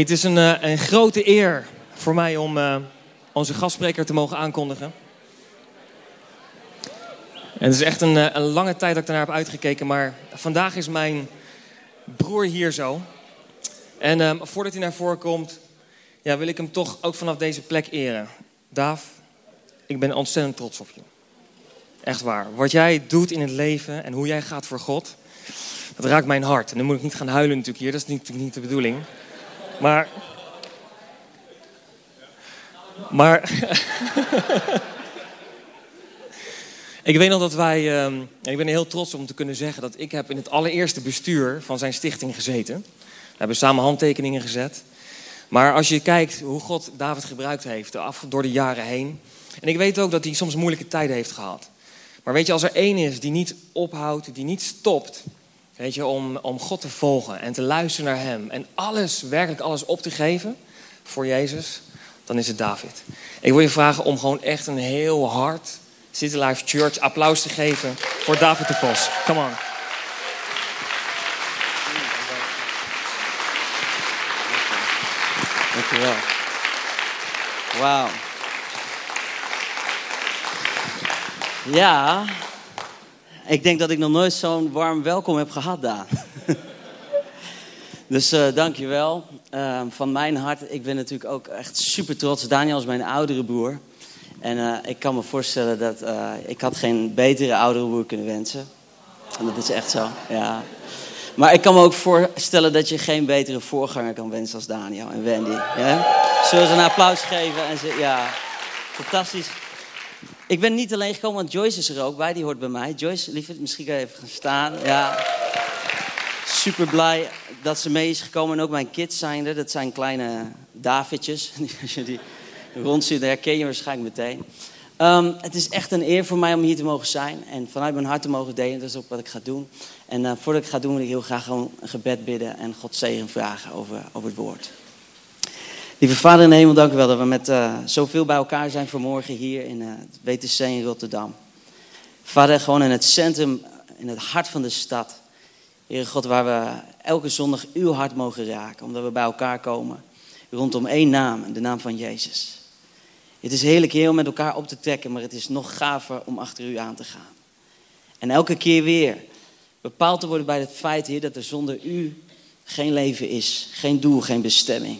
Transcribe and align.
Het 0.00 0.10
is 0.10 0.22
een, 0.22 0.38
eh, 0.38 0.54
een 0.60 0.78
grote 0.78 1.28
eer 1.28 1.66
voor 1.92 2.14
mij 2.14 2.36
om 2.36 2.58
eh, 2.58 2.76
onze 3.32 3.54
gastspreker 3.54 4.04
te 4.04 4.12
mogen 4.12 4.36
aankondigen. 4.36 4.92
En 7.58 7.70
het 7.70 7.74
is 7.74 7.80
echt 7.80 8.00
een, 8.00 8.16
eh, 8.16 8.26
een 8.32 8.42
lange 8.42 8.76
tijd 8.76 8.94
dat 8.94 9.02
ik 9.02 9.08
daarnaar 9.08 9.26
heb 9.26 9.34
uitgekeken, 9.34 9.86
maar 9.86 10.14
vandaag 10.32 10.76
is 10.76 10.88
mijn 10.88 11.28
broer 12.16 12.44
hier 12.44 12.72
zo. 12.72 13.00
En 13.98 14.20
ehm, 14.20 14.38
voordat 14.40 14.72
hij 14.72 14.82
naar 14.82 14.92
voren 14.92 15.18
komt, 15.18 15.58
ja, 16.22 16.38
wil 16.38 16.48
ik 16.48 16.56
hem 16.56 16.72
toch 16.72 16.98
ook 17.00 17.14
vanaf 17.14 17.36
deze 17.36 17.62
plek 17.62 17.86
eren. 17.90 18.28
Daaf, 18.68 19.06
ik 19.86 19.98
ben 19.98 20.14
ontzettend 20.14 20.56
trots 20.56 20.80
op 20.80 20.88
je. 20.94 21.00
Echt 22.04 22.20
waar. 22.20 22.46
Wat 22.54 22.70
jij 22.70 23.02
doet 23.06 23.30
in 23.30 23.40
het 23.40 23.50
leven 23.50 24.04
en 24.04 24.12
hoe 24.12 24.26
jij 24.26 24.42
gaat 24.42 24.66
voor 24.66 24.80
God, 24.80 25.16
dat 25.96 26.04
raakt 26.04 26.26
mijn 26.26 26.42
hart. 26.42 26.70
En 26.70 26.76
dan 26.76 26.86
moet 26.86 26.96
ik 26.96 27.02
niet 27.02 27.14
gaan 27.14 27.28
huilen 27.28 27.56
natuurlijk 27.56 27.84
hier, 27.84 27.92
dat 27.92 28.02
is 28.02 28.06
natuurlijk 28.06 28.44
niet 28.44 28.54
de 28.54 28.60
bedoeling. 28.60 28.96
Maar. 29.80 30.08
Maar. 33.10 33.42
ik 37.02 37.16
weet 37.16 37.28
nog 37.28 37.40
dat 37.40 37.54
wij. 37.54 38.02
ehm, 38.02 38.20
ik 38.42 38.56
ben 38.56 38.66
heel 38.66 38.86
trots 38.86 39.14
om 39.14 39.26
te 39.26 39.34
kunnen 39.34 39.56
zeggen 39.56 39.82
dat 39.82 39.94
ik 39.96 40.12
heb 40.12 40.30
in 40.30 40.36
het 40.36 40.50
allereerste 40.50 41.00
bestuur 41.00 41.62
van 41.62 41.78
zijn 41.78 41.94
stichting 41.94 42.34
gezeten. 42.34 42.84
We 42.98 43.38
hebben 43.38 43.56
samen 43.56 43.84
handtekeningen 43.84 44.40
gezet. 44.40 44.82
Maar 45.48 45.74
als 45.74 45.88
je 45.88 46.00
kijkt 46.00 46.40
hoe 46.40 46.60
God 46.60 46.90
David 46.96 47.24
gebruikt 47.24 47.64
heeft 47.64 47.96
door 48.28 48.42
de 48.42 48.50
jaren 48.50 48.84
heen. 48.84 49.20
En 49.60 49.68
ik 49.68 49.76
weet 49.76 49.98
ook 49.98 50.10
dat 50.10 50.24
hij 50.24 50.32
soms 50.32 50.54
moeilijke 50.54 50.88
tijden 50.88 51.16
heeft 51.16 51.30
gehad. 51.30 51.70
Maar 52.24 52.34
weet 52.34 52.46
je, 52.46 52.52
als 52.52 52.62
er 52.62 52.72
één 52.74 52.96
is 52.96 53.20
die 53.20 53.30
niet 53.30 53.54
ophoudt, 53.72 54.34
die 54.34 54.44
niet 54.44 54.62
stopt. 54.62 55.24
Weet 55.76 55.94
je, 55.94 56.06
om, 56.06 56.36
om 56.36 56.58
God 56.58 56.80
te 56.80 56.88
volgen 56.88 57.40
en 57.40 57.52
te 57.52 57.62
luisteren 57.62 58.14
naar 58.14 58.22
Hem. 58.22 58.50
En 58.50 58.66
alles, 58.74 59.22
werkelijk 59.22 59.60
alles 59.60 59.84
op 59.84 60.02
te 60.02 60.10
geven 60.10 60.56
voor 61.02 61.26
Jezus. 61.26 61.80
Dan 62.24 62.38
is 62.38 62.46
het 62.46 62.58
David. 62.58 63.02
Ik 63.40 63.50
wil 63.50 63.60
je 63.60 63.68
vragen 63.68 64.04
om 64.04 64.18
gewoon 64.18 64.42
echt 64.42 64.66
een 64.66 64.78
heel 64.78 65.30
hard 65.30 65.78
City 66.10 66.36
Life 66.36 66.62
Church 66.66 66.98
applaus 66.98 67.42
te 67.42 67.48
geven 67.48 67.96
voor 67.98 68.38
David 68.38 68.68
de 68.68 68.74
Vos. 68.74 69.08
Come 69.24 69.40
on. 69.40 69.50
Dankjewel. 75.74 76.14
Wauw. 77.78 78.08
Ja, 81.64 82.24
ik 83.46 83.62
denk 83.62 83.78
dat 83.78 83.90
ik 83.90 83.98
nog 83.98 84.10
nooit 84.10 84.32
zo'n 84.32 84.72
warm 84.72 85.02
welkom 85.02 85.36
heb 85.36 85.50
gehad, 85.50 85.82
Daan. 85.82 86.06
dus 88.06 88.32
uh, 88.32 88.54
dankjewel. 88.54 89.24
Uh, 89.54 89.80
van 89.88 90.12
mijn 90.12 90.36
hart, 90.36 90.72
ik 90.72 90.82
ben 90.82 90.96
natuurlijk 90.96 91.30
ook 91.30 91.46
echt 91.46 91.76
super 91.76 92.16
trots. 92.16 92.48
Daniel 92.48 92.78
is 92.78 92.84
mijn 92.84 93.02
oudere 93.02 93.44
broer. 93.44 93.78
En 94.40 94.56
uh, 94.56 94.76
ik 94.84 94.98
kan 94.98 95.14
me 95.14 95.22
voorstellen 95.22 95.78
dat 95.78 96.04
ik 96.46 96.60
had 96.60 96.76
geen 96.76 97.14
betere 97.14 97.56
oudere 97.56 97.86
broer 97.86 98.06
kunnen 98.06 98.26
wensen. 98.26 98.68
En 99.38 99.46
dat 99.46 99.56
is 99.56 99.70
echt 99.70 99.90
zo, 99.90 100.08
ja. 100.28 100.62
Maar 101.34 101.52
ik 101.52 101.60
kan 101.60 101.74
me 101.74 101.80
ook 101.80 101.92
voorstellen 101.92 102.72
dat 102.72 102.88
je 102.88 102.98
geen 102.98 103.26
betere 103.26 103.60
voorganger 103.60 104.12
kan 104.12 104.30
wensen 104.30 104.54
als 104.54 104.66
Daniel 104.66 105.10
en 105.10 105.24
Wendy. 105.24 105.56
Ja? 105.76 106.06
Zullen 106.44 106.66
ze 106.66 106.72
een 106.72 106.78
applaus 106.78 107.20
geven? 107.20 107.66
En 107.66 107.78
ze, 107.78 107.96
ja, 107.98 108.26
fantastisch. 108.92 109.48
Ik 110.46 110.60
ben 110.60 110.74
niet 110.74 110.92
alleen 110.92 111.14
gekomen, 111.14 111.36
want 111.36 111.52
Joyce 111.52 111.78
is 111.78 111.88
er 111.88 112.02
ook 112.02 112.16
bij. 112.16 112.32
Die 112.32 112.44
hoort 112.44 112.58
bij 112.58 112.68
mij. 112.68 112.92
Joyce, 112.92 113.32
lieverd, 113.32 113.60
misschien 113.60 113.84
kan 113.84 113.94
je 113.94 114.00
even 114.00 114.18
gaan 114.18 114.28
staan. 114.28 114.72
Ja. 114.84 115.24
Super 116.46 116.86
blij 116.86 117.30
dat 117.62 117.78
ze 117.78 117.90
mee 117.90 118.10
is 118.10 118.20
gekomen. 118.20 118.58
En 118.58 118.64
ook 118.64 118.70
mijn 118.70 118.90
kids 118.90 119.18
zijn 119.18 119.46
er. 119.46 119.54
Dat 119.54 119.70
zijn 119.70 119.92
kleine 119.92 120.52
Davidjes. 120.72 121.52
Als 121.82 121.94
je 121.94 122.04
die 122.04 122.20
rondziet, 122.82 123.20
dan 123.20 123.28
herken 123.28 123.58
je 123.58 123.64
waarschijnlijk 123.64 124.16
meteen. 124.16 124.44
Um, 124.98 125.36
het 125.40 125.54
is 125.54 125.68
echt 125.68 125.92
een 125.92 126.08
eer 126.08 126.24
voor 126.24 126.38
mij 126.38 126.54
om 126.54 126.62
hier 126.62 126.76
te 126.76 126.84
mogen 126.84 127.06
zijn. 127.06 127.44
En 127.50 127.68
vanuit 127.70 127.94
mijn 127.94 128.06
hart 128.06 128.22
te 128.22 128.28
mogen 128.28 128.54
delen. 128.54 128.78
Dat 128.78 128.88
is 128.88 128.96
ook 128.96 129.08
wat 129.08 129.18
ik 129.18 129.28
ga 129.28 129.40
doen. 129.42 129.68
En 130.06 130.20
uh, 130.20 130.32
voordat 130.40 130.62
ik 130.62 130.68
ga 130.68 130.78
doen, 130.78 130.92
wil 130.92 131.02
ik 131.02 131.08
heel 131.08 131.20
graag 131.20 131.44
gewoon 131.44 131.70
een 131.80 131.88
gebed 131.88 132.24
bidden. 132.24 132.58
En 132.58 132.74
God 132.80 132.96
zegen 132.96 133.28
vragen 133.28 133.72
over, 133.72 134.04
over 134.12 134.28
het 134.28 134.38
woord. 134.38 134.70
Lieve 135.98 136.16
Vader 136.16 136.44
in 136.44 136.50
hemel, 136.50 136.74
dank 136.74 136.92
u 136.92 136.96
wel 136.96 137.06
dat 137.06 137.18
we 137.18 137.24
met 137.24 137.48
uh, 137.48 137.78
zoveel 137.84 138.24
bij 138.24 138.36
elkaar 138.36 138.70
zijn 138.70 138.88
vanmorgen 138.88 139.34
hier 139.34 139.64
in 139.64 139.80
uh, 139.80 139.88
het 139.88 140.42
WTC 140.42 140.58
in 140.58 140.84
Rotterdam. 140.84 141.34
Vader, 142.22 142.60
gewoon 142.60 142.82
in 142.82 142.90
het 142.90 143.04
centrum, 143.04 143.62
in 143.96 144.08
het 144.08 144.18
hart 144.18 144.48
van 144.48 144.62
de 144.62 144.68
stad. 144.68 145.14
Heere 145.86 146.06
God, 146.06 146.24
waar 146.24 146.44
we 146.44 146.70
elke 147.02 147.28
zondag 147.28 147.66
uw 147.72 147.92
hart 147.92 148.16
mogen 148.16 148.46
raken, 148.46 148.86
omdat 148.86 149.04
we 149.04 149.10
bij 149.10 149.22
elkaar 149.22 149.60
komen 149.60 150.02
rondom 150.50 150.86
één 150.86 151.10
naam, 151.10 151.52
de 151.52 151.60
naam 151.60 151.80
van 151.80 151.96
Jezus. 151.96 152.58
Het 153.40 153.52
is 153.52 153.62
heerlijk 153.62 153.92
heel 153.92 154.12
met 154.12 154.26
elkaar 154.26 154.56
op 154.56 154.68
te 154.68 154.80
trekken, 154.80 155.12
maar 155.12 155.22
het 155.22 155.32
is 155.32 155.48
nog 155.48 155.76
gaver 155.76 156.22
om 156.24 156.38
achter 156.38 156.64
u 156.64 156.76
aan 156.76 156.94
te 156.94 157.04
gaan. 157.04 157.34
En 158.18 158.30
elke 158.30 158.56
keer 158.56 158.82
weer 158.82 159.16
bepaald 159.80 160.20
te 160.20 160.26
worden 160.26 160.46
bij 160.46 160.60
het 160.60 160.72
feit, 160.72 161.06
Heer, 161.06 161.20
dat 161.20 161.36
er 161.36 161.42
zonder 161.42 161.84
u 161.84 162.22
geen 162.64 162.92
leven 162.92 163.28
is, 163.28 163.68
geen 163.72 164.00
doel, 164.00 164.20
geen 164.20 164.42
bestemming. 164.42 164.98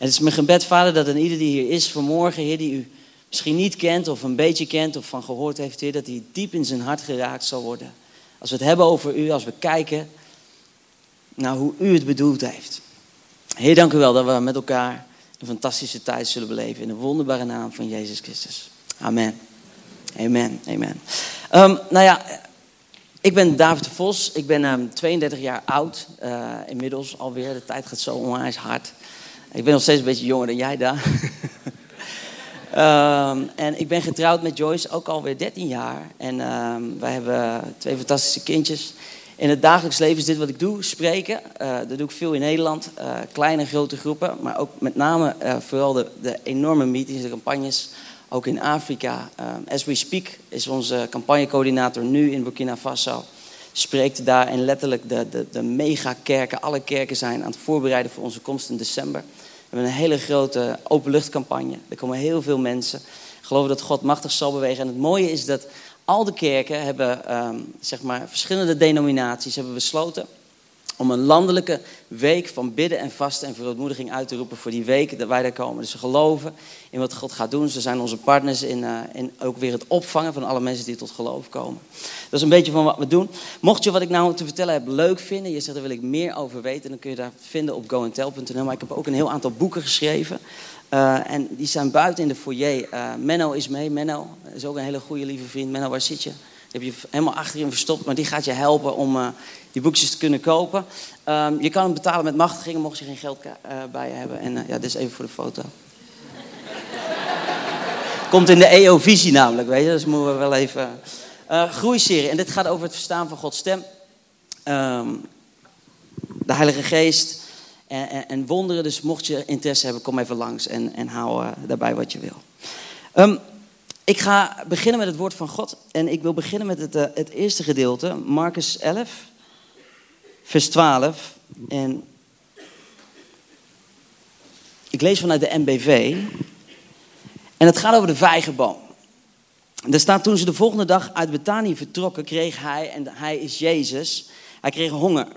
Het 0.00 0.08
is 0.08 0.18
mijn 0.18 0.34
gebed, 0.34 0.64
Vader, 0.64 0.92
dat 0.92 1.06
een 1.06 1.16
ieder 1.16 1.38
die 1.38 1.60
hier 1.60 1.70
is 1.70 1.90
vanmorgen, 1.90 2.42
Heer, 2.42 2.58
die 2.58 2.72
u 2.72 2.90
misschien 3.28 3.56
niet 3.56 3.76
kent 3.76 4.08
of 4.08 4.22
een 4.22 4.36
beetje 4.36 4.66
kent 4.66 4.96
of 4.96 5.06
van 5.06 5.22
gehoord 5.22 5.56
heeft, 5.56 5.80
Heer, 5.80 5.92
dat 5.92 6.06
hij 6.06 6.22
diep 6.32 6.54
in 6.54 6.64
zijn 6.64 6.80
hart 6.80 7.00
geraakt 7.00 7.44
zal 7.44 7.62
worden. 7.62 7.92
Als 8.38 8.50
we 8.50 8.56
het 8.56 8.64
hebben 8.64 8.86
over 8.86 9.16
u, 9.16 9.30
als 9.30 9.44
we 9.44 9.52
kijken 9.58 10.10
naar 11.34 11.54
hoe 11.54 11.72
u 11.78 11.94
het 11.94 12.04
bedoeld 12.04 12.40
heeft. 12.40 12.80
Heer, 13.56 13.74
dank 13.74 13.92
u 13.92 13.96
wel 13.96 14.12
dat 14.12 14.24
we 14.24 14.40
met 14.40 14.54
elkaar 14.54 15.06
een 15.38 15.46
fantastische 15.46 16.02
tijd 16.02 16.28
zullen 16.28 16.48
beleven 16.48 16.82
in 16.82 16.88
de 16.88 16.94
wonderbare 16.94 17.44
naam 17.44 17.72
van 17.72 17.88
Jezus 17.88 18.20
Christus. 18.20 18.70
Amen. 18.98 19.40
Amen. 20.18 20.60
Amen. 20.68 21.00
Um, 21.54 21.78
nou 21.90 22.04
ja, 22.04 22.40
ik 23.20 23.34
ben 23.34 23.56
David 23.56 23.84
de 23.84 23.90
Vos. 23.90 24.32
Ik 24.32 24.46
ben 24.46 24.64
um, 24.64 24.94
32 24.94 25.38
jaar 25.38 25.62
oud. 25.64 26.06
Uh, 26.22 26.54
inmiddels 26.66 27.18
alweer. 27.18 27.52
De 27.52 27.64
tijd 27.64 27.86
gaat 27.86 27.98
zo 27.98 28.14
onwijs 28.14 28.56
hard. 28.56 28.92
Ik 29.52 29.64
ben 29.64 29.72
nog 29.72 29.82
steeds 29.82 29.98
een 29.98 30.04
beetje 30.04 30.26
jonger 30.26 30.46
dan 30.46 30.56
jij, 30.56 30.76
daar. 30.76 31.04
um, 33.34 33.50
en 33.66 33.80
ik 33.80 33.88
ben 33.88 34.02
getrouwd 34.02 34.42
met 34.42 34.56
Joyce, 34.56 34.90
ook 34.90 35.08
alweer 35.08 35.38
13 35.38 35.66
jaar. 35.66 36.10
En 36.16 36.40
um, 36.40 36.98
wij 36.98 37.12
hebben 37.12 37.74
twee 37.78 37.96
fantastische 37.96 38.42
kindjes. 38.42 38.92
In 39.36 39.48
het 39.48 39.62
dagelijks 39.62 39.98
leven 39.98 40.16
is 40.16 40.24
dit 40.24 40.36
wat 40.36 40.48
ik 40.48 40.58
doe, 40.58 40.82
spreken. 40.82 41.40
Uh, 41.62 41.78
dat 41.78 41.98
doe 41.98 42.06
ik 42.06 42.10
veel 42.10 42.32
in 42.32 42.40
Nederland. 42.40 42.90
Uh, 42.98 43.12
kleine 43.32 43.62
en 43.62 43.68
grote 43.68 43.96
groepen. 43.96 44.36
Maar 44.40 44.58
ook 44.58 44.70
met 44.78 44.94
name 44.94 45.34
uh, 45.42 45.56
vooral 45.56 45.92
de, 45.92 46.10
de, 46.22 46.38
enorme 46.42 46.86
meetings, 46.86 47.22
de 47.22 47.28
campagnes. 47.28 47.90
Ook 48.28 48.46
in 48.46 48.60
Afrika. 48.60 49.30
As 49.68 49.84
We 49.84 49.94
Speak 49.94 50.26
is 50.48 50.66
onze 50.66 51.06
campagnecoördinator 51.10 52.02
nu 52.02 52.32
in 52.32 52.42
Burkina 52.42 52.76
Faso. 52.76 53.24
Spreekt 53.72 54.24
daar 54.24 54.46
en 54.46 54.64
letterlijk 54.64 55.08
de, 55.08 55.28
de, 55.30 55.46
de 55.50 55.62
megakerken. 55.62 56.60
Alle 56.60 56.80
kerken 56.80 57.16
zijn 57.16 57.40
aan 57.40 57.50
het 57.50 57.60
voorbereiden 57.60 58.12
voor 58.12 58.24
onze 58.24 58.40
komst 58.40 58.70
in 58.70 58.76
december. 58.76 59.20
We 59.20 59.76
hebben 59.76 59.88
een 59.88 59.98
hele 59.98 60.18
grote 60.18 60.78
openluchtcampagne. 60.82 61.78
Er 61.88 61.96
komen 61.96 62.18
heel 62.18 62.42
veel 62.42 62.58
mensen. 62.58 63.00
Geloven 63.40 63.68
dat 63.68 63.80
God 63.80 64.02
machtig 64.02 64.30
zal 64.30 64.52
bewegen. 64.52 64.80
En 64.80 64.86
het 64.86 64.98
mooie 64.98 65.30
is 65.30 65.44
dat 65.44 65.66
al 66.04 66.24
de 66.24 66.32
kerken 66.32 66.82
hebben, 66.82 67.36
um, 67.36 67.74
zeg 67.80 68.02
maar, 68.02 68.28
verschillende 68.28 68.76
denominaties 68.76 69.54
hebben 69.54 69.74
besloten 69.74 70.26
om 71.00 71.10
een 71.10 71.24
landelijke 71.24 71.80
week 72.08 72.48
van 72.48 72.74
bidden 72.74 72.98
en 72.98 73.10
vasten 73.10 73.48
en 73.48 73.54
verootmoediging 73.54 74.12
uit 74.12 74.28
te 74.28 74.36
roepen 74.36 74.56
voor 74.56 74.70
die 74.70 74.84
week 74.84 75.18
dat 75.18 75.28
wij 75.28 75.42
daar 75.42 75.52
komen. 75.52 75.80
Dus 75.80 75.90
ze 75.90 75.98
geloven 75.98 76.54
in 76.90 76.98
wat 76.98 77.14
God 77.14 77.32
gaat 77.32 77.50
doen. 77.50 77.68
Ze 77.68 77.80
zijn 77.80 78.00
onze 78.00 78.16
partners 78.16 78.62
in, 78.62 78.78
uh, 78.78 78.98
in 79.12 79.30
ook 79.38 79.56
weer 79.56 79.72
het 79.72 79.84
opvangen 79.86 80.32
van 80.32 80.44
alle 80.44 80.60
mensen 80.60 80.84
die 80.84 80.96
tot 80.96 81.10
geloof 81.10 81.48
komen. 81.48 81.80
Dat 82.30 82.32
is 82.38 82.42
een 82.42 82.48
beetje 82.48 82.72
van 82.72 82.84
wat 82.84 82.98
we 82.98 83.06
doen. 83.06 83.30
Mocht 83.60 83.84
je 83.84 83.90
wat 83.90 84.02
ik 84.02 84.08
nou 84.08 84.34
te 84.34 84.44
vertellen 84.44 84.74
heb 84.74 84.86
leuk 84.86 85.18
vinden, 85.18 85.52
je 85.52 85.60
zegt 85.60 85.74
daar 85.74 85.86
wil 85.86 85.96
ik 85.96 86.02
meer 86.02 86.36
over 86.36 86.62
weten, 86.62 86.90
dan 86.90 86.98
kun 86.98 87.10
je 87.10 87.16
daar 87.16 87.32
vinden 87.40 87.74
op 87.74 87.90
goandtell.nl. 87.90 88.64
Maar 88.64 88.74
ik 88.74 88.80
heb 88.80 88.92
ook 88.92 89.06
een 89.06 89.14
heel 89.14 89.30
aantal 89.30 89.50
boeken 89.50 89.82
geschreven. 89.82 90.38
Uh, 90.94 91.30
en 91.30 91.48
die 91.50 91.66
zijn 91.66 91.90
buiten 91.90 92.22
in 92.22 92.28
de 92.28 92.34
foyer. 92.34 92.88
Uh, 92.94 93.14
Menno 93.18 93.52
is 93.52 93.68
mee. 93.68 93.90
Menno 93.90 94.26
is 94.54 94.64
ook 94.64 94.76
een 94.76 94.84
hele 94.84 95.00
goede 95.00 95.26
lieve 95.26 95.44
vriend. 95.44 95.70
Menno, 95.70 95.88
waar 95.88 96.00
zit 96.00 96.22
je? 96.22 96.30
Heb 96.70 96.82
je 96.82 96.92
helemaal 97.10 97.34
achterin 97.34 97.70
verstopt, 97.70 98.04
maar 98.04 98.14
die 98.14 98.24
gaat 98.24 98.44
je 98.44 98.52
helpen 98.52 98.96
om 98.96 99.16
uh, 99.16 99.28
die 99.72 99.82
boekjes 99.82 100.10
te 100.10 100.18
kunnen 100.18 100.40
kopen. 100.40 100.84
Um, 101.28 101.62
je 101.62 101.70
kan 101.70 101.84
hem 101.84 101.94
betalen 101.94 102.24
met 102.24 102.36
machtigingen, 102.36 102.80
mocht 102.80 102.98
je 102.98 103.04
geen 103.04 103.16
geld 103.16 103.38
bij 103.92 104.08
je 104.08 104.14
hebben. 104.14 104.38
En 104.38 104.52
ja, 104.68 104.78
dit 104.78 104.84
is 104.84 104.94
even 104.94 105.12
voor 105.12 105.24
de 105.24 105.30
foto. 105.30 105.62
Komt 108.30 108.48
in 108.48 108.58
de 108.58 108.66
EO-visie 108.66 109.32
namelijk, 109.32 109.68
weet 109.68 109.84
je. 109.84 109.90
Dus 109.90 110.04
moeten 110.04 110.32
we 110.32 110.38
wel 110.38 110.54
even... 110.54 111.00
groeiserie. 111.70 112.28
En 112.28 112.36
dit 112.36 112.50
gaat 112.50 112.66
over 112.66 112.82
het 112.82 112.92
verstaan 112.92 113.28
van 113.28 113.38
Gods 113.38 113.58
stem. 113.58 113.84
Um, 114.64 115.26
de 116.50 116.54
Heilige 116.54 116.82
Geest 116.82 117.40
en, 117.86 118.08
en, 118.08 118.28
en, 118.28 118.46
wonderen. 118.46 118.82
Dus 118.82 119.00
mocht 119.00 119.26
je 119.26 119.44
interesse 119.46 119.84
hebben, 119.84 120.02
kom 120.02 120.18
even 120.18 120.36
langs 120.36 120.66
en, 120.66 120.94
en 120.94 121.06
uh, 121.06 121.48
daarbij 121.66 121.94
wat 121.94 122.12
je 122.12 122.18
wil. 122.18 122.42
Um, 123.14 123.38
ik 124.10 124.18
ga 124.18 124.64
beginnen 124.68 124.98
met 124.98 125.08
het 125.08 125.16
woord 125.16 125.34
van 125.34 125.48
God. 125.48 125.76
En 125.90 126.08
ik 126.08 126.22
wil 126.22 126.34
beginnen 126.34 126.66
met 126.66 126.78
het, 126.78 126.96
uh, 126.96 127.04
het 127.14 127.30
eerste 127.30 127.62
gedeelte, 127.62 128.14
Marcus 128.14 128.78
11, 128.78 129.10
vers 130.42 130.68
12. 130.68 131.34
En 131.68 132.04
Ik 134.90 135.00
lees 135.00 135.20
vanuit 135.20 135.40
de 135.40 135.58
MBV. 135.58 136.16
En 137.56 137.66
het 137.66 137.78
gaat 137.78 137.94
over 137.94 138.06
de 138.06 138.16
vijgenboom. 138.16 138.76
Er 139.90 140.00
staat 140.00 140.24
toen 140.24 140.36
ze 140.36 140.44
de 140.44 140.52
volgende 140.52 140.84
dag 140.84 141.10
uit 141.12 141.30
Betanië 141.30 141.76
vertrokken, 141.76 142.24
kreeg 142.24 142.60
hij, 142.60 142.90
en 142.90 143.06
hij 143.08 143.36
is 143.38 143.58
Jezus, 143.58 144.28
hij 144.60 144.70
kreeg 144.70 144.90
honger. 144.90 145.28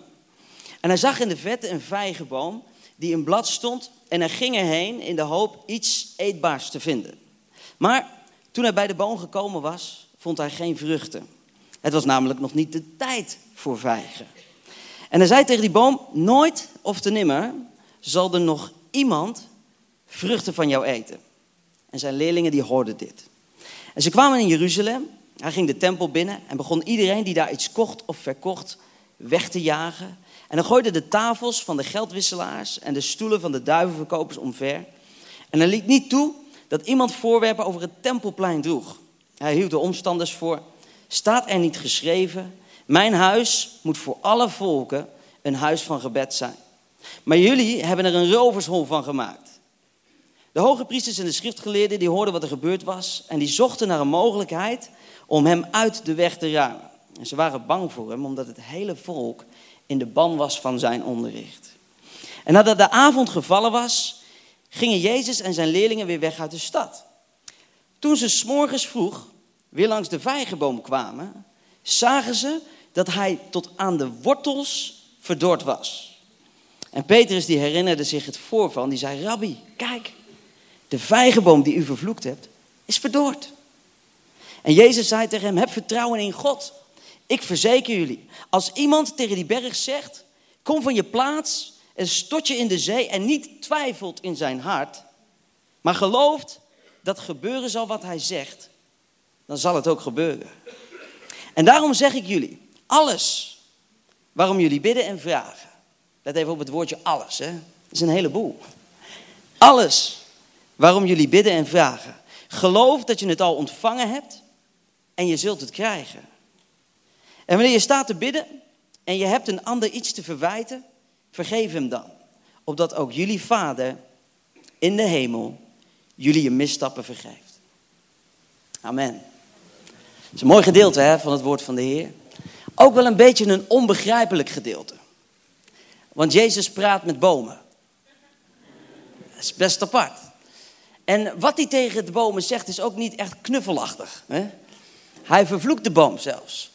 En 0.79 0.89
hij 0.89 0.97
zag 0.97 1.19
in 1.19 1.27
de 1.27 1.37
vette 1.37 1.69
een 1.69 1.81
vijgenboom 1.81 2.63
die 2.95 3.11
in 3.11 3.23
blad 3.23 3.47
stond 3.47 3.91
en 4.07 4.19
hij 4.19 4.29
ging 4.29 4.55
erheen 4.55 4.99
in 4.99 5.15
de 5.15 5.21
hoop 5.21 5.63
iets 5.65 6.13
eetbaars 6.15 6.69
te 6.69 6.79
vinden. 6.79 7.17
Maar 7.77 8.21
toen 8.53 8.63
hij 8.63 8.73
bij 8.73 8.87
de 8.87 8.95
boom 8.95 9.17
gekomen 9.17 9.61
was, 9.61 10.07
vond 10.17 10.37
hij 10.37 10.49
geen 10.49 10.77
vruchten. 10.77 11.27
Het 11.81 11.93
was 11.93 12.05
namelijk 12.05 12.39
nog 12.39 12.53
niet 12.53 12.71
de 12.71 12.95
tijd 12.97 13.37
voor 13.53 13.79
vijgen. 13.79 14.27
En 15.09 15.19
hij 15.19 15.27
zei 15.27 15.45
tegen 15.45 15.61
die 15.61 15.71
boom, 15.71 16.01
nooit 16.11 16.69
of 16.81 16.99
te 16.99 17.11
nimmer 17.11 17.53
zal 17.99 18.33
er 18.33 18.41
nog 18.41 18.71
iemand 18.91 19.47
vruchten 20.05 20.53
van 20.53 20.69
jou 20.69 20.85
eten. 20.85 21.19
En 21.89 21.99
zijn 21.99 22.15
leerlingen 22.15 22.51
die 22.51 22.61
hoorden 22.61 22.97
dit. 22.97 23.29
En 23.93 24.01
ze 24.01 24.09
kwamen 24.09 24.39
in 24.39 24.47
Jeruzalem. 24.47 25.09
Hij 25.37 25.51
ging 25.51 25.67
de 25.67 25.77
tempel 25.77 26.09
binnen 26.09 26.39
en 26.47 26.57
begon 26.57 26.87
iedereen 26.87 27.23
die 27.23 27.33
daar 27.33 27.51
iets 27.51 27.71
kocht 27.71 28.05
of 28.05 28.17
verkocht 28.17 28.77
weg 29.15 29.49
te 29.49 29.61
jagen. 29.61 30.17
En 30.47 30.57
hij 30.57 30.67
gooide 30.67 30.91
de 30.91 31.07
tafels 31.07 31.63
van 31.63 31.77
de 31.77 31.83
geldwisselaars 31.83 32.79
en 32.79 32.93
de 32.93 33.01
stoelen 33.01 33.41
van 33.41 33.51
de 33.51 33.63
duivenverkopers 33.63 34.37
omver. 34.37 34.85
En 35.49 35.59
hij 35.59 35.67
liet 35.67 35.87
niet 35.87 36.09
toe 36.09 36.41
dat 36.73 36.87
iemand 36.87 37.13
voorwerpen 37.13 37.65
over 37.65 37.81
het 37.81 37.91
tempelplein 38.01 38.61
droeg. 38.61 38.97
Hij 39.37 39.53
hield 39.53 39.69
de 39.69 39.77
omstanders 39.77 40.33
voor. 40.33 40.61
Staat 41.07 41.49
er 41.49 41.59
niet 41.59 41.77
geschreven, 41.77 42.59
mijn 42.85 43.13
huis 43.13 43.79
moet 43.81 43.97
voor 43.97 44.17
alle 44.21 44.49
volken 44.49 45.09
een 45.41 45.55
huis 45.55 45.81
van 45.81 45.99
gebed 45.99 46.33
zijn. 46.33 46.55
Maar 47.23 47.37
jullie 47.37 47.85
hebben 47.85 48.05
er 48.05 48.15
een 48.15 48.31
rovershol 48.31 48.85
van 48.85 49.03
gemaakt. 49.03 49.59
De 50.51 50.59
hoge 50.59 50.85
priesters 50.85 51.17
en 51.17 51.25
de 51.25 51.31
schriftgeleerden 51.31 51.99
die 51.99 52.09
hoorden 52.09 52.33
wat 52.33 52.43
er 52.43 52.49
gebeurd 52.49 52.83
was 52.83 53.23
en 53.27 53.39
die 53.39 53.47
zochten 53.47 53.87
naar 53.87 53.99
een 53.99 54.07
mogelijkheid 54.07 54.89
om 55.27 55.45
hem 55.45 55.65
uit 55.71 56.05
de 56.05 56.13
weg 56.13 56.37
te 56.37 56.51
ruimen. 56.51 56.89
En 57.19 57.25
ze 57.25 57.35
waren 57.35 57.65
bang 57.65 57.91
voor 57.91 58.09
hem 58.09 58.25
omdat 58.25 58.47
het 58.47 58.61
hele 58.61 58.95
volk 58.95 59.45
in 59.85 59.97
de 59.97 60.05
ban 60.05 60.37
was 60.37 60.59
van 60.59 60.79
zijn 60.79 61.03
onderricht. 61.03 61.71
En 62.43 62.53
nadat 62.53 62.77
de 62.77 62.89
avond 62.89 63.29
gevallen 63.29 63.71
was, 63.71 64.21
gingen 64.75 64.99
Jezus 64.99 65.41
en 65.41 65.53
zijn 65.53 65.67
leerlingen 65.67 66.05
weer 66.05 66.19
weg 66.19 66.39
uit 66.39 66.51
de 66.51 66.57
stad. 66.57 67.05
Toen 67.99 68.17
ze 68.17 68.29
s'morgens 68.29 68.87
vroeg 68.87 69.27
weer 69.69 69.87
langs 69.87 70.09
de 70.09 70.19
vijgenboom 70.19 70.81
kwamen, 70.81 71.45
zagen 71.81 72.35
ze 72.35 72.59
dat 72.91 73.07
hij 73.07 73.39
tot 73.49 73.69
aan 73.75 73.97
de 73.97 74.07
wortels 74.07 75.01
verdord 75.19 75.63
was. 75.63 76.17
En 76.89 77.05
Petrus 77.05 77.45
die 77.45 77.57
herinnerde 77.57 78.03
zich 78.03 78.25
het 78.25 78.37
voorval, 78.37 78.89
die 78.89 78.97
zei, 78.97 79.23
Rabbi, 79.23 79.59
kijk, 79.77 80.13
de 80.87 80.99
vijgenboom 80.99 81.63
die 81.63 81.75
u 81.75 81.83
vervloekt 81.83 82.23
hebt, 82.23 82.47
is 82.85 82.97
verdord. 82.97 83.51
En 84.61 84.73
Jezus 84.73 85.07
zei 85.07 85.27
tegen 85.27 85.47
hem, 85.47 85.57
heb 85.57 85.69
vertrouwen 85.69 86.19
in 86.19 86.31
God. 86.31 86.73
Ik 87.27 87.41
verzeker 87.41 87.97
jullie, 87.97 88.25
als 88.49 88.71
iemand 88.71 89.17
tegen 89.17 89.35
die 89.35 89.45
berg 89.45 89.75
zegt, 89.75 90.25
kom 90.63 90.81
van 90.81 90.95
je 90.95 91.03
plaats 91.03 91.72
en 91.93 92.07
stort 92.07 92.47
je 92.47 92.57
in 92.57 92.67
de 92.67 92.79
zee 92.79 93.07
en 93.07 93.25
niet 93.25 93.61
twijfelt 93.61 94.21
in 94.21 94.35
zijn 94.35 94.59
hart, 94.59 95.03
maar 95.81 95.95
gelooft 95.95 96.59
dat 97.01 97.19
gebeuren 97.19 97.69
zal 97.69 97.87
wat 97.87 98.03
hij 98.03 98.19
zegt, 98.19 98.69
dan 99.45 99.57
zal 99.57 99.75
het 99.75 99.87
ook 99.87 99.99
gebeuren. 99.99 100.49
En 101.53 101.65
daarom 101.65 101.93
zeg 101.93 102.13
ik 102.13 102.25
jullie, 102.25 102.69
alles 102.85 103.57
waarom 104.31 104.59
jullie 104.59 104.79
bidden 104.79 105.05
en 105.05 105.19
vragen, 105.19 105.69
let 106.23 106.35
even 106.35 106.51
op 106.51 106.59
het 106.59 106.69
woordje 106.69 106.99
alles, 107.03 107.37
hè? 107.37 107.51
dat 107.51 107.91
is 107.91 108.01
een 108.01 108.09
heleboel. 108.09 108.59
Alles 109.57 110.17
waarom 110.75 111.05
jullie 111.05 111.27
bidden 111.27 111.53
en 111.53 111.67
vragen, 111.67 112.15
geloof 112.47 113.03
dat 113.03 113.19
je 113.19 113.27
het 113.27 113.41
al 113.41 113.55
ontvangen 113.55 114.09
hebt 114.09 114.41
en 115.13 115.27
je 115.27 115.37
zult 115.37 115.61
het 115.61 115.69
krijgen. 115.69 116.21
En 117.45 117.55
wanneer 117.55 117.73
je 117.73 117.79
staat 117.79 118.07
te 118.07 118.15
bidden 118.15 118.45
en 119.03 119.17
je 119.17 119.25
hebt 119.25 119.47
een 119.47 119.63
ander 119.63 119.89
iets 119.89 120.11
te 120.11 120.23
verwijten, 120.23 120.85
vergeef 121.33 121.71
hem 121.71 121.89
dan. 121.89 122.05
Opdat 122.63 122.95
ook 122.95 123.11
jullie 123.11 123.41
Vader 123.41 123.97
in 124.79 124.95
de 124.95 125.03
hemel 125.03 125.57
jullie 126.15 126.43
je 126.43 126.51
misstappen 126.51 127.03
vergeeft. 127.03 127.59
Amen. 128.81 129.21
Dat 129.83 130.33
is 130.33 130.41
een 130.41 130.47
mooi 130.47 130.63
gedeelte 130.63 130.99
hè, 130.99 131.19
van 131.19 131.31
het 131.31 131.41
woord 131.41 131.61
van 131.61 131.75
de 131.75 131.81
Heer. 131.81 132.13
Ook 132.75 132.93
wel 132.93 133.05
een 133.05 133.15
beetje 133.15 133.45
een 133.45 133.65
onbegrijpelijk 133.67 134.49
gedeelte. 134.49 134.93
Want 136.13 136.33
Jezus 136.33 136.71
praat 136.71 137.03
met 137.03 137.19
bomen. 137.19 137.61
Dat 139.33 139.43
is 139.43 139.53
best 139.53 139.81
apart. 139.81 140.19
En 141.03 141.39
wat 141.39 141.57
hij 141.57 141.67
tegen 141.67 142.05
de 142.05 142.11
bomen 142.11 142.43
zegt 142.43 142.67
is 142.67 142.79
ook 142.79 142.95
niet 142.95 143.15
echt 143.15 143.35
knuffelachtig. 143.41 144.23
Hè? 144.27 144.49
Hij 145.23 145.45
vervloekt 145.45 145.83
de 145.83 145.91
boom 145.91 146.17
zelfs. 146.17 146.71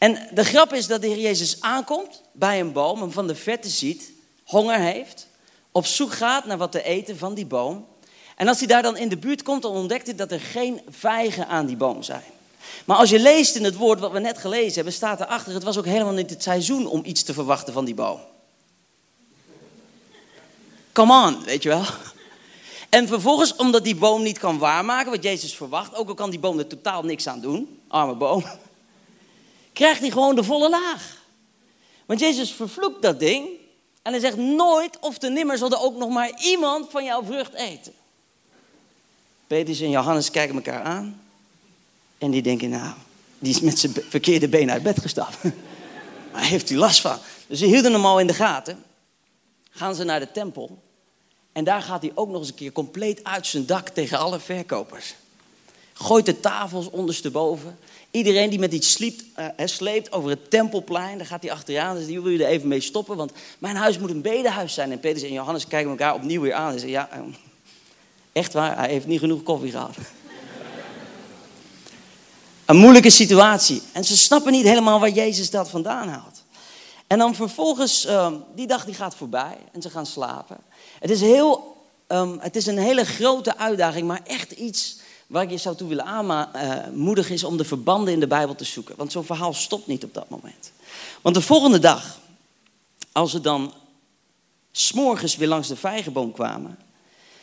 En 0.00 0.28
de 0.34 0.44
grap 0.44 0.72
is 0.72 0.86
dat 0.86 1.00
de 1.00 1.06
Heer 1.06 1.18
Jezus 1.18 1.60
aankomt 1.60 2.22
bij 2.32 2.60
een 2.60 2.72
boom, 2.72 3.00
hem 3.00 3.12
van 3.12 3.26
de 3.26 3.34
verte 3.34 3.68
ziet, 3.68 4.12
honger 4.44 4.78
heeft, 4.78 5.26
op 5.72 5.86
zoek 5.86 6.12
gaat 6.12 6.44
naar 6.44 6.58
wat 6.58 6.72
te 6.72 6.82
eten 6.82 7.18
van 7.18 7.34
die 7.34 7.46
boom. 7.46 7.86
En 8.36 8.48
als 8.48 8.58
hij 8.58 8.66
daar 8.66 8.82
dan 8.82 8.96
in 8.96 9.08
de 9.08 9.16
buurt 9.16 9.42
komt, 9.42 9.62
dan 9.62 9.72
ontdekt 9.72 10.06
hij 10.06 10.14
dat 10.14 10.32
er 10.32 10.40
geen 10.40 10.80
vijgen 10.88 11.48
aan 11.48 11.66
die 11.66 11.76
boom 11.76 12.02
zijn. 12.02 12.22
Maar 12.84 12.96
als 12.96 13.10
je 13.10 13.18
leest 13.18 13.56
in 13.56 13.64
het 13.64 13.76
woord 13.76 14.00
wat 14.00 14.12
we 14.12 14.18
net 14.18 14.38
gelezen 14.38 14.74
hebben, 14.74 14.92
staat 14.92 15.20
erachter, 15.20 15.54
het 15.54 15.62
was 15.62 15.78
ook 15.78 15.84
helemaal 15.84 16.12
niet 16.12 16.30
het 16.30 16.42
seizoen 16.42 16.86
om 16.86 17.04
iets 17.04 17.22
te 17.22 17.32
verwachten 17.32 17.72
van 17.72 17.84
die 17.84 17.94
boom. 17.94 18.20
Come 20.92 21.26
on, 21.26 21.44
weet 21.44 21.62
je 21.62 21.68
wel. 21.68 21.84
En 22.88 23.08
vervolgens, 23.08 23.56
omdat 23.56 23.84
die 23.84 23.96
boom 23.96 24.22
niet 24.22 24.38
kan 24.38 24.58
waarmaken 24.58 25.10
wat 25.10 25.22
Jezus 25.22 25.56
verwacht, 25.56 25.94
ook 25.94 26.08
al 26.08 26.14
kan 26.14 26.30
die 26.30 26.38
boom 26.38 26.58
er 26.58 26.66
totaal 26.66 27.02
niks 27.02 27.26
aan 27.26 27.40
doen, 27.40 27.80
arme 27.88 28.14
boom, 28.14 28.44
krijgt 29.72 30.00
hij 30.00 30.10
gewoon 30.10 30.34
de 30.34 30.44
volle 30.44 30.70
laag. 30.70 31.18
Want 32.06 32.20
Jezus 32.20 32.52
vervloekt 32.52 33.02
dat 33.02 33.20
ding 33.20 33.48
en 34.02 34.12
hij 34.12 34.20
zegt 34.20 34.36
nooit 34.36 34.98
of 35.00 35.18
te 35.18 35.28
nimmer 35.28 35.58
zal 35.58 35.70
er 35.70 35.80
ook 35.80 35.96
nog 35.96 36.08
maar 36.08 36.40
iemand 36.42 36.90
van 36.90 37.04
jouw 37.04 37.24
vrucht 37.24 37.54
eten. 37.54 37.92
Petrus 39.46 39.80
en 39.80 39.90
Johannes 39.90 40.30
kijken 40.30 40.54
elkaar 40.54 40.82
aan 40.82 41.20
en 42.18 42.30
die 42.30 42.42
denken, 42.42 42.68
nou, 42.68 42.94
die 43.38 43.54
is 43.54 43.60
met 43.60 43.78
zijn 43.78 43.92
verkeerde 44.08 44.48
been 44.48 44.70
uit 44.70 44.82
bed 44.82 45.00
gestapt. 45.00 45.36
Waar 46.32 46.44
heeft 46.44 46.68
hij 46.68 46.78
last 46.78 47.00
van? 47.00 47.18
Dus 47.46 47.58
ze 47.58 47.66
hielden 47.66 47.92
hem 47.92 48.06
al 48.06 48.20
in 48.20 48.26
de 48.26 48.34
gaten. 48.34 48.84
Gaan 49.70 49.94
ze 49.94 50.04
naar 50.04 50.20
de 50.20 50.32
tempel. 50.32 50.78
En 51.52 51.64
daar 51.64 51.82
gaat 51.82 52.02
hij 52.02 52.12
ook 52.14 52.28
nog 52.28 52.38
eens 52.38 52.48
een 52.48 52.54
keer 52.54 52.72
compleet 52.72 53.24
uit 53.24 53.46
zijn 53.46 53.66
dak 53.66 53.88
tegen 53.88 54.18
alle 54.18 54.40
verkopers. 54.40 55.14
Gooit 55.92 56.26
de 56.26 56.40
tafels 56.40 56.90
ondersteboven. 56.90 57.78
Iedereen 58.10 58.50
die 58.50 58.58
met 58.58 58.72
iets 58.72 58.92
sliept, 58.92 59.24
uh, 59.38 59.46
sleept 59.64 60.12
over 60.12 60.30
het 60.30 60.50
tempelplein, 60.50 61.18
daar 61.18 61.26
gaat 61.26 61.42
hij 61.42 61.52
achteraan. 61.52 61.96
Dus 61.96 62.06
die 62.06 62.20
wil 62.20 62.32
je 62.32 62.44
er 62.44 62.50
even 62.50 62.68
mee 62.68 62.80
stoppen, 62.80 63.16
want 63.16 63.32
mijn 63.58 63.76
huis 63.76 63.98
moet 63.98 64.10
een 64.10 64.22
bedehuis 64.22 64.74
zijn. 64.74 64.92
En 64.92 65.00
Petrus 65.00 65.22
en 65.22 65.32
Johannes 65.32 65.66
kijken 65.66 65.90
elkaar 65.90 66.14
opnieuw 66.14 66.40
weer 66.40 66.54
aan. 66.54 66.72
En 66.72 66.78
zeggen, 66.78 66.90
ja, 66.90 67.08
uh, 67.16 67.34
echt 68.32 68.52
waar, 68.52 68.76
hij 68.76 68.88
heeft 68.88 69.06
niet 69.06 69.18
genoeg 69.18 69.42
koffie 69.42 69.70
gehad. 69.70 69.96
een 72.66 72.76
moeilijke 72.76 73.10
situatie. 73.10 73.82
En 73.92 74.04
ze 74.04 74.16
snappen 74.16 74.52
niet 74.52 74.64
helemaal 74.64 75.00
waar 75.00 75.10
Jezus 75.10 75.50
dat 75.50 75.70
vandaan 75.70 76.08
haalt. 76.08 76.42
En 77.06 77.18
dan 77.18 77.34
vervolgens, 77.34 78.06
uh, 78.06 78.32
die 78.54 78.66
dag 78.66 78.84
die 78.84 78.94
gaat 78.94 79.14
voorbij 79.14 79.56
en 79.72 79.82
ze 79.82 79.90
gaan 79.90 80.06
slapen. 80.06 80.56
Het 80.98 81.10
is, 81.10 81.20
heel, 81.20 81.76
um, 82.08 82.38
het 82.40 82.56
is 82.56 82.66
een 82.66 82.78
hele 82.78 83.04
grote 83.04 83.56
uitdaging, 83.56 84.06
maar 84.06 84.20
echt 84.24 84.50
iets 84.50 84.98
waar 85.30 85.42
ik 85.42 85.50
je 85.50 85.56
zou 85.56 85.76
toe 85.76 85.88
willen 85.88 86.04
aanmoedigen 86.04 87.34
is 87.34 87.44
om 87.44 87.56
de 87.56 87.64
verbanden 87.64 88.12
in 88.12 88.20
de 88.20 88.26
Bijbel 88.26 88.54
te 88.54 88.64
zoeken. 88.64 88.96
Want 88.96 89.12
zo'n 89.12 89.24
verhaal 89.24 89.52
stopt 89.52 89.86
niet 89.86 90.04
op 90.04 90.14
dat 90.14 90.28
moment. 90.28 90.72
Want 91.20 91.34
de 91.34 91.40
volgende 91.40 91.78
dag, 91.78 92.18
als 93.12 93.30
ze 93.30 93.40
dan 93.40 93.72
s'morgens 94.72 95.36
weer 95.36 95.48
langs 95.48 95.68
de 95.68 95.76
vijgenboom 95.76 96.32
kwamen, 96.32 96.78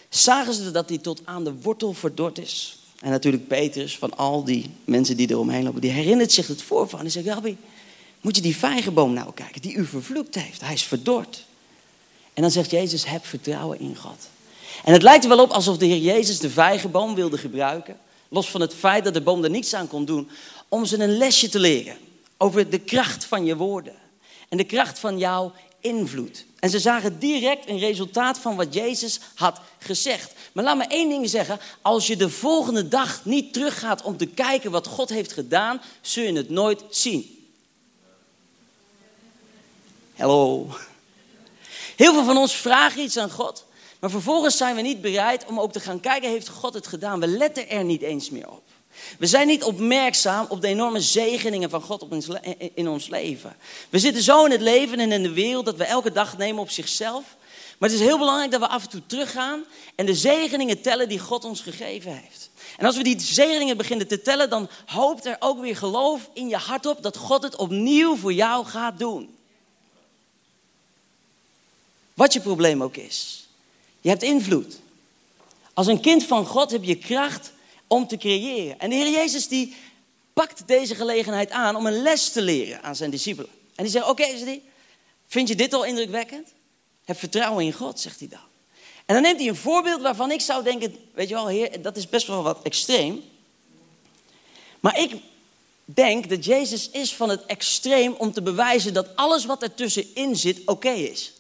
zagen 0.10 0.54
ze 0.54 0.72
dat 0.72 0.90
hij 0.90 0.98
tot 0.98 1.22
aan 1.26 1.44
de 1.44 1.54
wortel 1.62 1.94
verdord 1.94 2.40
is. 2.40 2.80
En 3.00 3.10
natuurlijk 3.10 3.48
Petrus, 3.48 3.98
van 3.98 4.18
al 4.18 4.44
die 4.44 4.70
mensen 4.86 5.18
die 5.18 5.30
eromheen 5.30 5.64
lopen, 5.64 5.82
die 5.82 5.92
herinnert 5.92 6.32
zich 6.32 6.48
het 6.48 6.62
voorval. 6.62 7.00
En 7.00 7.06
die 7.06 7.14
zegt, 7.14 7.28
Rabbi, 7.28 7.58
moet 8.22 8.36
je 8.36 8.42
die 8.42 8.58
vijgenboom 8.58 9.14
nou 9.14 9.34
kijken, 9.34 9.62
die 9.62 9.76
u 9.76 9.86
vervloekt 9.86 10.36
heeft. 10.36 10.62
Hij 10.62 10.74
is 10.74 10.84
verdord. 10.84 11.46
En 12.34 12.42
dan 12.42 12.52
zegt 12.52 12.72
Jezus, 12.72 13.06
heb 13.06 13.26
vertrouwen 13.26 13.80
in 13.80 13.96
God. 13.96 14.28
En 14.84 14.94
het 14.94 15.04
lijkt 15.04 15.24
er 15.24 15.30
wel 15.30 15.44
op 15.44 15.52
alsof 15.52 15.78
de 15.78 15.86
Heer 15.86 15.98
Jezus 15.98 16.40
de 16.40 16.50
vijgenboom 16.50 17.16
wilde 17.16 17.38
gebruiken, 17.38 17.98
los 18.30 18.50
van 18.50 18.62
het 18.62 18.74
feit 18.74 19.04
dat 19.04 19.14
de 19.14 19.22
boom 19.22 19.44
er 19.44 19.50
niets 19.50 19.74
aan 19.74 19.88
kon 19.88 20.06
doen, 20.06 20.30
om 20.68 20.86
ze 20.86 21.00
een 21.00 21.18
lesje 21.18 21.50
te 21.50 21.60
leren 21.60 21.98
over 22.38 22.70
de 22.70 22.80
kracht 22.80 23.26
van 23.26 23.46
je 23.46 23.56
woorden 23.56 23.96
en 24.50 24.58
de 24.58 24.64
kracht 24.64 25.00
van 25.00 25.18
jouw 25.18 25.54
invloed. 25.80 26.46
En 26.60 26.70
ze 26.70 26.80
zagen 26.80 27.20
direct 27.20 27.70
een 27.70 27.80
resultaat 27.80 28.40
van 28.40 28.56
wat 28.56 28.74
Jezus 28.74 29.20
had 29.36 29.60
gezegd. 29.80 30.34
Maar 30.52 30.64
laat 30.64 30.78
me 30.78 30.86
één 30.88 31.10
ding 31.10 31.30
zeggen, 31.30 31.60
als 31.82 32.08
je 32.08 32.16
de 32.16 32.30
volgende 32.30 32.88
dag 32.88 33.26
niet 33.26 33.54
teruggaat 33.54 34.02
om 34.02 34.18
te 34.18 34.26
kijken 34.26 34.72
wat 34.72 34.88
God 34.88 35.10
heeft 35.10 35.34
gedaan, 35.34 35.82
zul 36.02 36.24
je 36.24 36.34
het 36.34 36.50
nooit 36.50 36.84
zien. 36.90 37.50
Hallo. 40.16 40.68
Heel 41.96 42.14
veel 42.14 42.26
van 42.26 42.38
ons 42.38 42.56
vragen 42.56 43.02
iets 43.02 43.18
aan 43.18 43.32
God. 43.32 43.66
Maar 44.00 44.10
vervolgens 44.10 44.58
zijn 44.58 44.76
we 44.76 44.82
niet 44.82 45.02
bereid 45.02 45.46
om 45.46 45.60
ook 45.60 45.72
te 45.72 45.80
gaan 45.80 46.00
kijken, 46.00 46.30
heeft 46.30 46.48
God 46.48 46.74
het 46.74 46.88
gedaan? 46.88 47.20
We 47.20 47.28
letten 47.28 47.70
er 47.70 47.84
niet 47.84 48.02
eens 48.02 48.30
meer 48.30 48.50
op. 48.50 48.64
We 49.20 49.26
zijn 49.26 49.48
niet 49.48 49.64
opmerkzaam 49.64 50.46
op 50.50 50.62
de 50.62 50.68
enorme 50.68 51.02
zegeningen 51.02 51.70
van 51.70 51.82
God 51.82 52.06
in 52.74 52.88
ons 52.88 53.08
leven. 53.08 53.56
We 53.90 54.00
zitten 54.00 54.24
zo 54.24 54.46
in 54.46 54.52
het 54.52 54.62
leven 54.62 55.00
en 55.00 55.12
in 55.12 55.24
de 55.24 55.34
wereld 55.34 55.66
dat 55.66 55.76
we 55.76 55.84
elke 55.84 56.12
dag 56.12 56.38
nemen 56.38 56.62
op 56.62 56.70
zichzelf. 56.70 57.36
Maar 57.78 57.90
het 57.90 58.00
is 58.00 58.06
heel 58.06 58.18
belangrijk 58.18 58.52
dat 58.52 58.60
we 58.60 58.68
af 58.68 58.84
en 58.84 58.90
toe 58.90 59.06
teruggaan 59.06 59.64
en 59.96 60.06
de 60.06 60.16
zegeningen 60.16 60.82
tellen 60.82 61.10
die 61.10 61.20
God 61.20 61.46
ons 61.46 61.62
gegeven 61.62 62.12
heeft. 62.12 62.50
En 62.78 62.86
als 62.86 62.98
we 62.98 63.04
die 63.04 63.20
zegeningen 63.20 63.78
beginnen 63.78 64.08
te 64.08 64.22
tellen, 64.22 64.50
dan 64.50 64.70
hoopt 64.86 65.26
er 65.26 65.36
ook 65.40 65.62
weer 65.62 65.76
geloof 65.76 66.30
in 66.34 66.48
je 66.48 66.58
hart 66.58 66.86
op 66.86 67.04
dat 67.04 67.18
God 67.18 67.44
het 67.44 67.56
opnieuw 67.56 68.16
voor 68.16 68.34
jou 68.34 68.66
gaat 68.66 69.00
doen. 69.00 69.38
Wat 72.14 72.34
je 72.34 72.42
probleem 72.42 72.84
ook 72.84 72.96
is. 72.96 73.47
Je 74.08 74.14
hebt 74.14 74.26
invloed. 74.26 74.80
Als 75.74 75.88
een 75.88 76.00
kind 76.00 76.24
van 76.24 76.46
God 76.46 76.72
heb 76.72 76.84
je 76.84 76.96
kracht 76.96 77.52
om 77.88 78.08
te 78.08 78.18
creëren. 78.18 78.80
En 78.80 78.90
de 78.90 78.96
Heer 78.96 79.12
Jezus 79.12 79.48
die 79.48 79.76
pakt 80.34 80.68
deze 80.68 80.96
gelegenheid 80.96 81.50
aan 81.50 81.76
om 81.76 81.86
een 81.86 82.02
les 82.02 82.32
te 82.32 82.42
leren 82.42 82.84
aan 82.84 82.96
zijn 82.96 83.10
discipelen. 83.10 83.50
En 83.76 83.84
die 83.84 83.92
zegt, 83.92 84.10
oké, 84.10 84.22
okay, 84.24 84.62
vind 85.28 85.48
je 85.48 85.56
dit 85.56 85.74
al 85.74 85.86
indrukwekkend? 85.86 86.48
Heb 87.06 87.20
vertrouwen 87.20 87.66
in 87.66 87.74
God, 87.74 88.00
zegt 88.00 88.20
hij 88.20 88.28
dan. 88.28 88.40
En 89.06 89.14
dan 89.14 89.22
neemt 89.22 89.40
hij 89.40 89.48
een 89.48 89.56
voorbeeld 89.56 90.02
waarvan 90.02 90.32
ik 90.32 90.42
zou 90.42 90.64
denken, 90.64 90.96
weet 91.14 91.30
je 91.30 91.36
wel, 91.36 91.48
heer, 91.48 91.82
dat 91.82 91.98
is 91.98 92.10
best 92.10 92.28
wel 92.28 92.44
wat 92.44 92.62
extreem. 92.62 93.24
Maar 94.80 95.00
ik 95.00 95.16
denk 95.86 96.30
dat 96.30 96.46
Jezus 96.46 96.90
is 96.90 97.14
van 97.14 97.30
het 97.30 97.46
extreem 97.46 98.14
om 98.14 98.32
te 98.32 98.42
bewijzen 98.42 98.94
dat 98.94 99.16
alles 99.16 99.46
wat 99.46 99.64
ertussenin 99.64 100.36
zit 100.36 100.62
oké 100.66 100.92
is. 100.92 101.32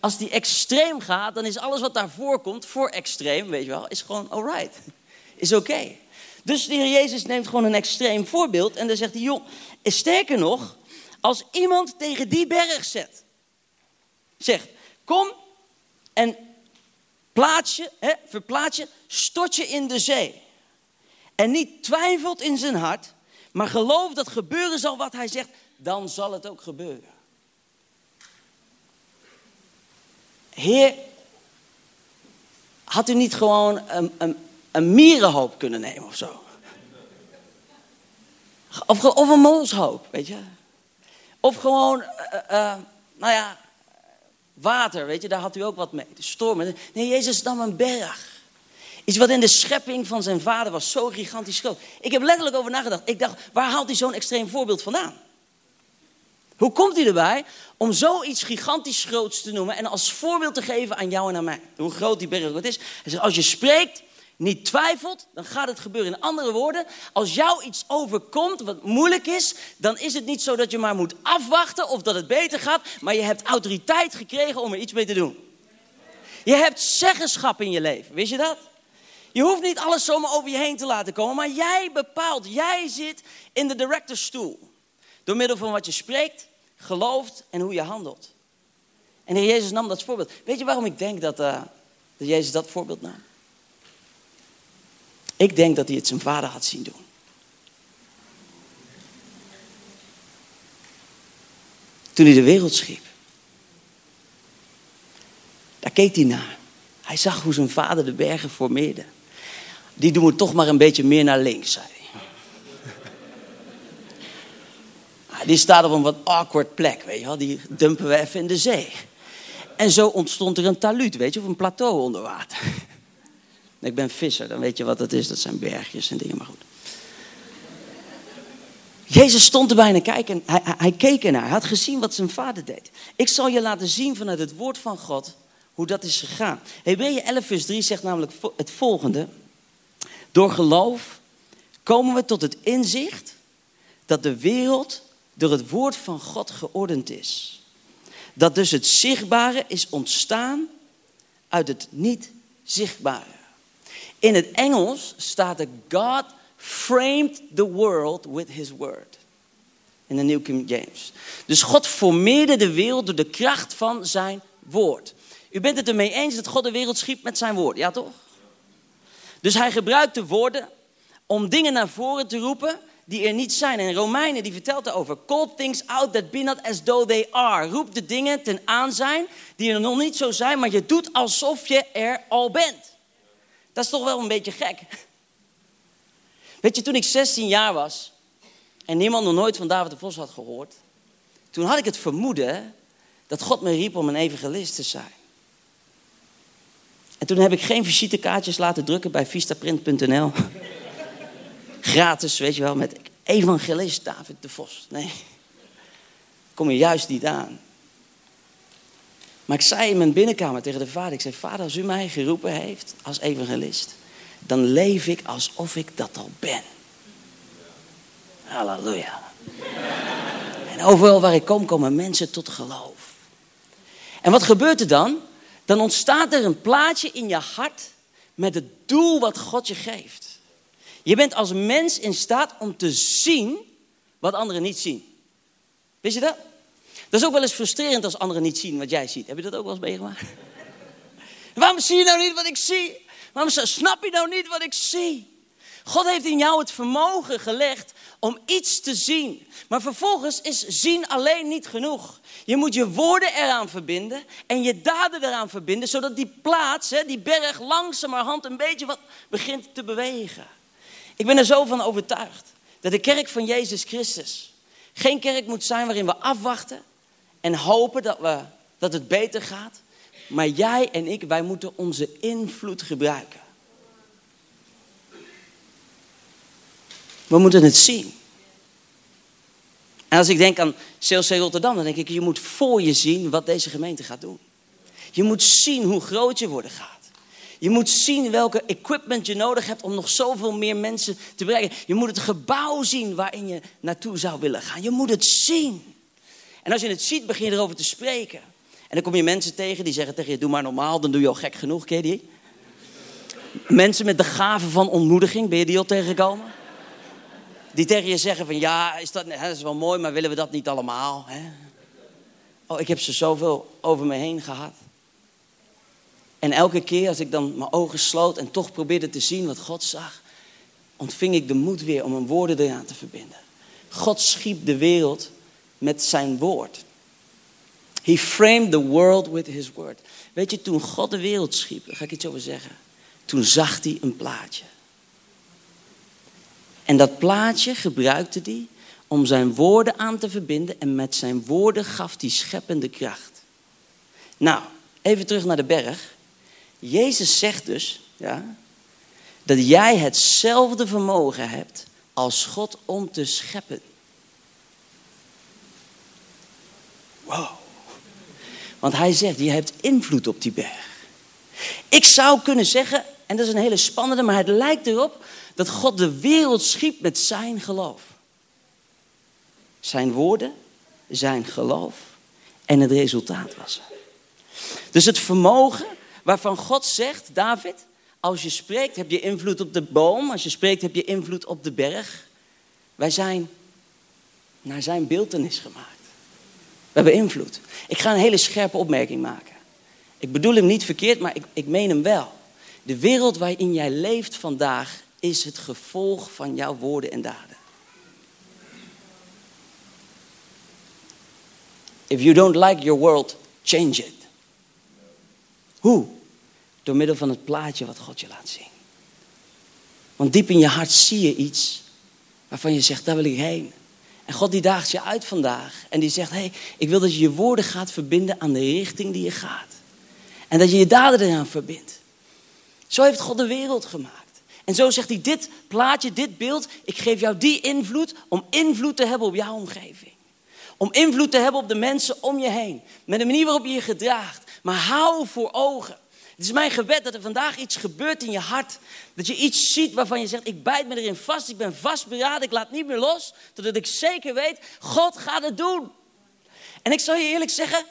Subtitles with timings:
[0.00, 3.88] Als die extreem gaat, dan is alles wat daarvoor komt, voor extreem, weet je wel,
[3.88, 4.78] is gewoon alright.
[5.36, 5.96] Is oké.
[6.42, 9.46] Dus de Heer Jezus neemt gewoon een extreem voorbeeld en dan zegt hij, joh,
[9.82, 10.76] sterker nog,
[11.20, 13.24] als iemand tegen die berg zet,
[14.38, 14.68] zegt,
[15.04, 15.32] kom
[16.12, 16.36] en
[17.32, 20.42] plaats je, hè, verplaats je, stort je in de zee.
[21.34, 23.14] En niet twijfelt in zijn hart,
[23.52, 27.19] maar gelooft dat gebeuren zal wat hij zegt, dan zal het ook gebeuren.
[30.50, 30.94] Heer,
[32.84, 34.36] had u niet gewoon een, een,
[34.70, 36.42] een mierenhoop kunnen nemen of zo?
[38.86, 40.38] Of, of een molshoop, weet je?
[41.40, 42.74] Of gewoon, uh, uh,
[43.16, 43.58] nou ja,
[44.54, 46.06] water, weet je, daar had u ook wat mee.
[46.14, 46.76] De stormen.
[46.94, 48.28] Nee, Jezus nam een berg.
[49.04, 51.78] Iets wat in de schepping van zijn vader was zo gigantisch groot.
[52.00, 53.02] Ik heb letterlijk over nagedacht.
[53.04, 55.20] Ik dacht, waar haalt hij zo'n extreem voorbeeld vandaan?
[56.60, 57.44] Hoe komt hij erbij
[57.76, 61.44] om zoiets gigantisch groots te noemen en als voorbeeld te geven aan jou en aan
[61.44, 61.60] mij?
[61.76, 62.76] Hoe groot die berg ook is.
[62.76, 64.02] Hij zegt, als je spreekt,
[64.36, 66.12] niet twijfelt, dan gaat het gebeuren.
[66.12, 70.56] In andere woorden, als jou iets overkomt wat moeilijk is, dan is het niet zo
[70.56, 74.62] dat je maar moet afwachten of dat het beter gaat, maar je hebt autoriteit gekregen
[74.62, 75.36] om er iets mee te doen.
[76.44, 78.56] Je hebt zeggenschap in je leven, wist je dat?
[79.32, 82.88] Je hoeft niet alles zomaar over je heen te laten komen, maar jij bepaalt, jij
[82.88, 84.68] zit in de directorstoel.
[85.24, 86.48] Door middel van wat je spreekt,
[86.80, 88.30] gelooft en hoe je handelt.
[89.24, 90.30] En Jezus nam dat voorbeeld.
[90.44, 91.62] Weet je waarom ik denk dat, uh,
[92.16, 93.22] dat Jezus dat voorbeeld nam?
[95.36, 97.04] Ik denk dat hij het zijn vader had zien doen.
[102.12, 103.02] Toen hij de wereld schiep.
[105.78, 106.58] Daar keek hij naar.
[107.00, 109.04] Hij zag hoe zijn vader de bergen formeerde.
[109.94, 111.99] Die doen we toch maar een beetje meer naar links, zei hij.
[115.46, 117.38] Die staat op een wat awkward plek, weet je wel.
[117.38, 118.88] Die dumpen we even in de zee.
[119.76, 122.58] En zo ontstond er een taluut, weet je, of een plateau onder water.
[123.80, 125.28] Ik ben visser, dan weet je wat dat is.
[125.28, 126.62] Dat zijn bergjes en dingen, maar goed.
[129.04, 130.42] Jezus stond erbij en kijken.
[130.46, 131.42] Hij, hij, hij keek ernaar.
[131.42, 132.90] Hij had gezien wat zijn vader deed.
[133.16, 135.36] Ik zal je laten zien vanuit het woord van God
[135.74, 136.60] hoe dat is gegaan.
[136.82, 139.28] Hebreeën 11 vers 3 zegt namelijk het volgende.
[140.32, 141.20] Door geloof
[141.82, 143.34] komen we tot het inzicht
[144.06, 145.02] dat de wereld
[145.40, 147.62] door het woord van God geordend is.
[148.34, 150.68] Dat dus het zichtbare is ontstaan
[151.48, 152.30] uit het niet
[152.64, 153.38] zichtbare.
[154.18, 156.24] In het Engels staat er God
[156.56, 159.18] framed the world with his word.
[160.06, 161.12] In de New King James.
[161.46, 165.14] Dus God formeerde de wereld door de kracht van zijn woord.
[165.50, 168.12] U bent het ermee eens dat God de wereld schiep met zijn woord, ja toch?
[169.40, 170.68] Dus hij gebruikte woorden
[171.26, 172.78] om dingen naar voren te roepen
[173.10, 173.78] die er niet zijn.
[173.78, 175.16] En Romeinen die vertelt erover.
[175.26, 177.68] Call things out that be not as though they are.
[177.68, 179.26] Roep de dingen ten aanzijn
[179.56, 182.96] die er nog niet zo zijn, maar je doet alsof je er al bent.
[183.72, 184.80] Dat is toch wel een beetje gek.
[186.60, 188.12] Weet je, toen ik 16 jaar was
[188.84, 190.74] en niemand nog nooit van David de Vos had gehoord,
[191.50, 192.74] toen had ik het vermoeden
[193.26, 195.12] dat God me riep om een evangelist te zijn.
[197.18, 200.32] En toen heb ik geen visitekaartjes laten drukken bij vistaprint.nl.
[201.80, 204.86] Gratis, weet je wel, met evangelist David de Vos.
[204.88, 205.12] Nee,
[206.54, 207.60] kom je juist niet aan.
[209.44, 212.08] Maar ik zei in mijn binnenkamer tegen de vader, ik zei, vader, als u mij
[212.08, 213.94] geroepen heeft als evangelist,
[214.38, 216.62] dan leef ik alsof ik dat al ben.
[218.44, 219.22] Halleluja.
[220.76, 223.14] En overal waar ik kom, komen mensen tot geloof.
[224.22, 225.18] En wat gebeurt er dan?
[225.64, 227.82] Dan ontstaat er een plaatje in je hart
[228.34, 230.29] met het doel wat God je geeft.
[231.02, 233.58] Je bent als mens in staat om te zien
[234.18, 235.16] wat anderen niet zien.
[236.00, 236.36] Wist je dat?
[237.08, 239.26] Dat is ook wel eens frustrerend als anderen niet zien wat jij ziet.
[239.26, 240.22] Heb je dat ook wel eens meegemaakt?
[241.54, 243.06] Waarom zie je nou niet wat ik zie?
[243.32, 245.38] Waarom snap je nou niet wat ik zie?
[245.84, 249.46] God heeft in jou het vermogen gelegd om iets te zien.
[249.68, 252.20] Maar vervolgens is zien alleen niet genoeg.
[252.44, 257.18] Je moet je woorden eraan verbinden en je daden eraan verbinden, zodat die plaats, die
[257.18, 260.46] berg, langzamerhand een beetje wat begint te bewegen.
[261.20, 264.52] Ik ben er zo van overtuigd dat de kerk van Jezus Christus
[264.92, 266.82] geen kerk moet zijn waarin we afwachten
[267.40, 268.38] en hopen dat, we,
[268.78, 269.80] dat het beter gaat.
[270.26, 273.40] Maar jij en ik, wij moeten onze invloed gebruiken.
[277.26, 278.14] We moeten het zien.
[280.08, 283.30] En als ik denk aan CLC Rotterdam, dan denk ik, je moet voor je zien
[283.30, 284.38] wat deze gemeente gaat doen.
[285.12, 286.99] Je moet zien hoe groot je worden gaat.
[287.60, 291.76] Je moet zien welke equipment je nodig hebt om nog zoveel meer mensen te bereiken.
[291.86, 294.82] Je moet het gebouw zien waarin je naartoe zou willen gaan.
[294.82, 295.94] Je moet het zien.
[296.62, 298.38] En als je het ziet, begin je erover te spreken.
[298.88, 301.20] En dan kom je mensen tegen die zeggen tegen je, doe maar normaal, dan doe
[301.20, 302.28] je al gek genoeg, ken je die?
[303.68, 306.44] Mensen met de gave van ontmoediging, ben je die al tegengekomen?
[307.72, 310.36] Die tegen je zeggen van ja, is dat, dat is wel mooi, maar willen we
[310.36, 311.24] dat niet allemaal?
[311.28, 311.50] Hè?
[312.66, 314.72] Oh, ik heb ze zoveel over me heen gehad.
[316.40, 319.58] En elke keer als ik dan mijn ogen sloot en toch probeerde te zien wat
[319.58, 320.22] God zag,
[320.96, 323.38] ontving ik de moed weer om mijn woorden eraan te verbinden.
[323.88, 325.30] God schiep de wereld
[325.78, 326.84] met zijn woord.
[328.02, 330.00] He framed the world with his word.
[330.32, 332.76] Weet je, toen God de wereld schiep, daar ga ik iets over zeggen.
[333.24, 334.64] Toen zag hij een plaatje.
[336.84, 338.66] En dat plaatje gebruikte hij
[339.06, 343.42] om zijn woorden aan te verbinden en met zijn woorden gaf hij scheppende kracht.
[344.36, 344.62] Nou,
[345.02, 346.14] even terug naar de berg.
[346.80, 348.56] Jezus zegt dus ja,
[349.42, 353.80] dat jij hetzelfde vermogen hebt als God om te scheppen.
[357.24, 357.50] Wow.
[358.78, 360.88] Want hij zegt, je hebt invloed op die berg.
[361.88, 365.68] Ik zou kunnen zeggen, en dat is een hele spannende, maar het lijkt erop dat
[365.68, 368.02] God de wereld schiep met zijn geloof.
[369.80, 370.54] Zijn woorden,
[371.08, 371.94] zijn geloof
[372.64, 373.96] en het resultaat was er.
[374.90, 375.86] Dus het vermogen
[376.22, 377.74] waarvan God zegt, David,
[378.20, 381.44] als je spreekt heb je invloed op de boom, als je spreekt heb je invloed
[381.44, 382.26] op de berg.
[382.94, 383.48] Wij zijn
[384.62, 386.00] naar zijn beeldenis gemaakt.
[386.92, 387.60] We hebben invloed.
[387.88, 389.54] Ik ga een hele scherpe opmerking maken.
[390.18, 392.32] Ik bedoel hem niet verkeerd, maar ik, ik meen hem wel.
[392.82, 397.56] De wereld waarin jij leeft vandaag is het gevolg van jouw woorden en daden.
[402.06, 404.19] If you don't like your world, change it.
[405.80, 406.06] Hoe?
[406.82, 408.68] Door middel van het plaatje wat God je laat zien.
[410.16, 411.82] Want diep in je hart zie je iets
[412.48, 413.72] waarvan je zegt, daar wil ik heen.
[414.24, 415.84] En God die daagt je uit vandaag.
[415.88, 418.58] En die zegt, hé, hey, ik wil dat je je woorden gaat verbinden aan de
[418.58, 419.74] richting die je gaat.
[420.48, 422.00] En dat je je daden eraan verbindt.
[422.86, 424.40] Zo heeft God de wereld gemaakt.
[424.64, 428.96] En zo zegt hij, dit plaatje, dit beeld, ik geef jou die invloed om invloed
[428.96, 430.12] te hebben op jouw omgeving.
[430.76, 432.80] Om invloed te hebben op de mensen om je heen.
[433.04, 434.39] Met de manier waarop je je gedraagt.
[434.62, 435.98] Maar hou voor ogen.
[436.36, 438.78] Het is mijn gebed dat er vandaag iets gebeurt in je hart.
[439.14, 442.42] Dat je iets ziet waarvan je zegt, ik bijt me erin vast, ik ben vastberaden,
[442.42, 443.32] ik laat niet meer los.
[443.52, 445.90] Totdat ik zeker weet, God gaat het doen.
[446.82, 447.84] En ik zal je eerlijk zeggen,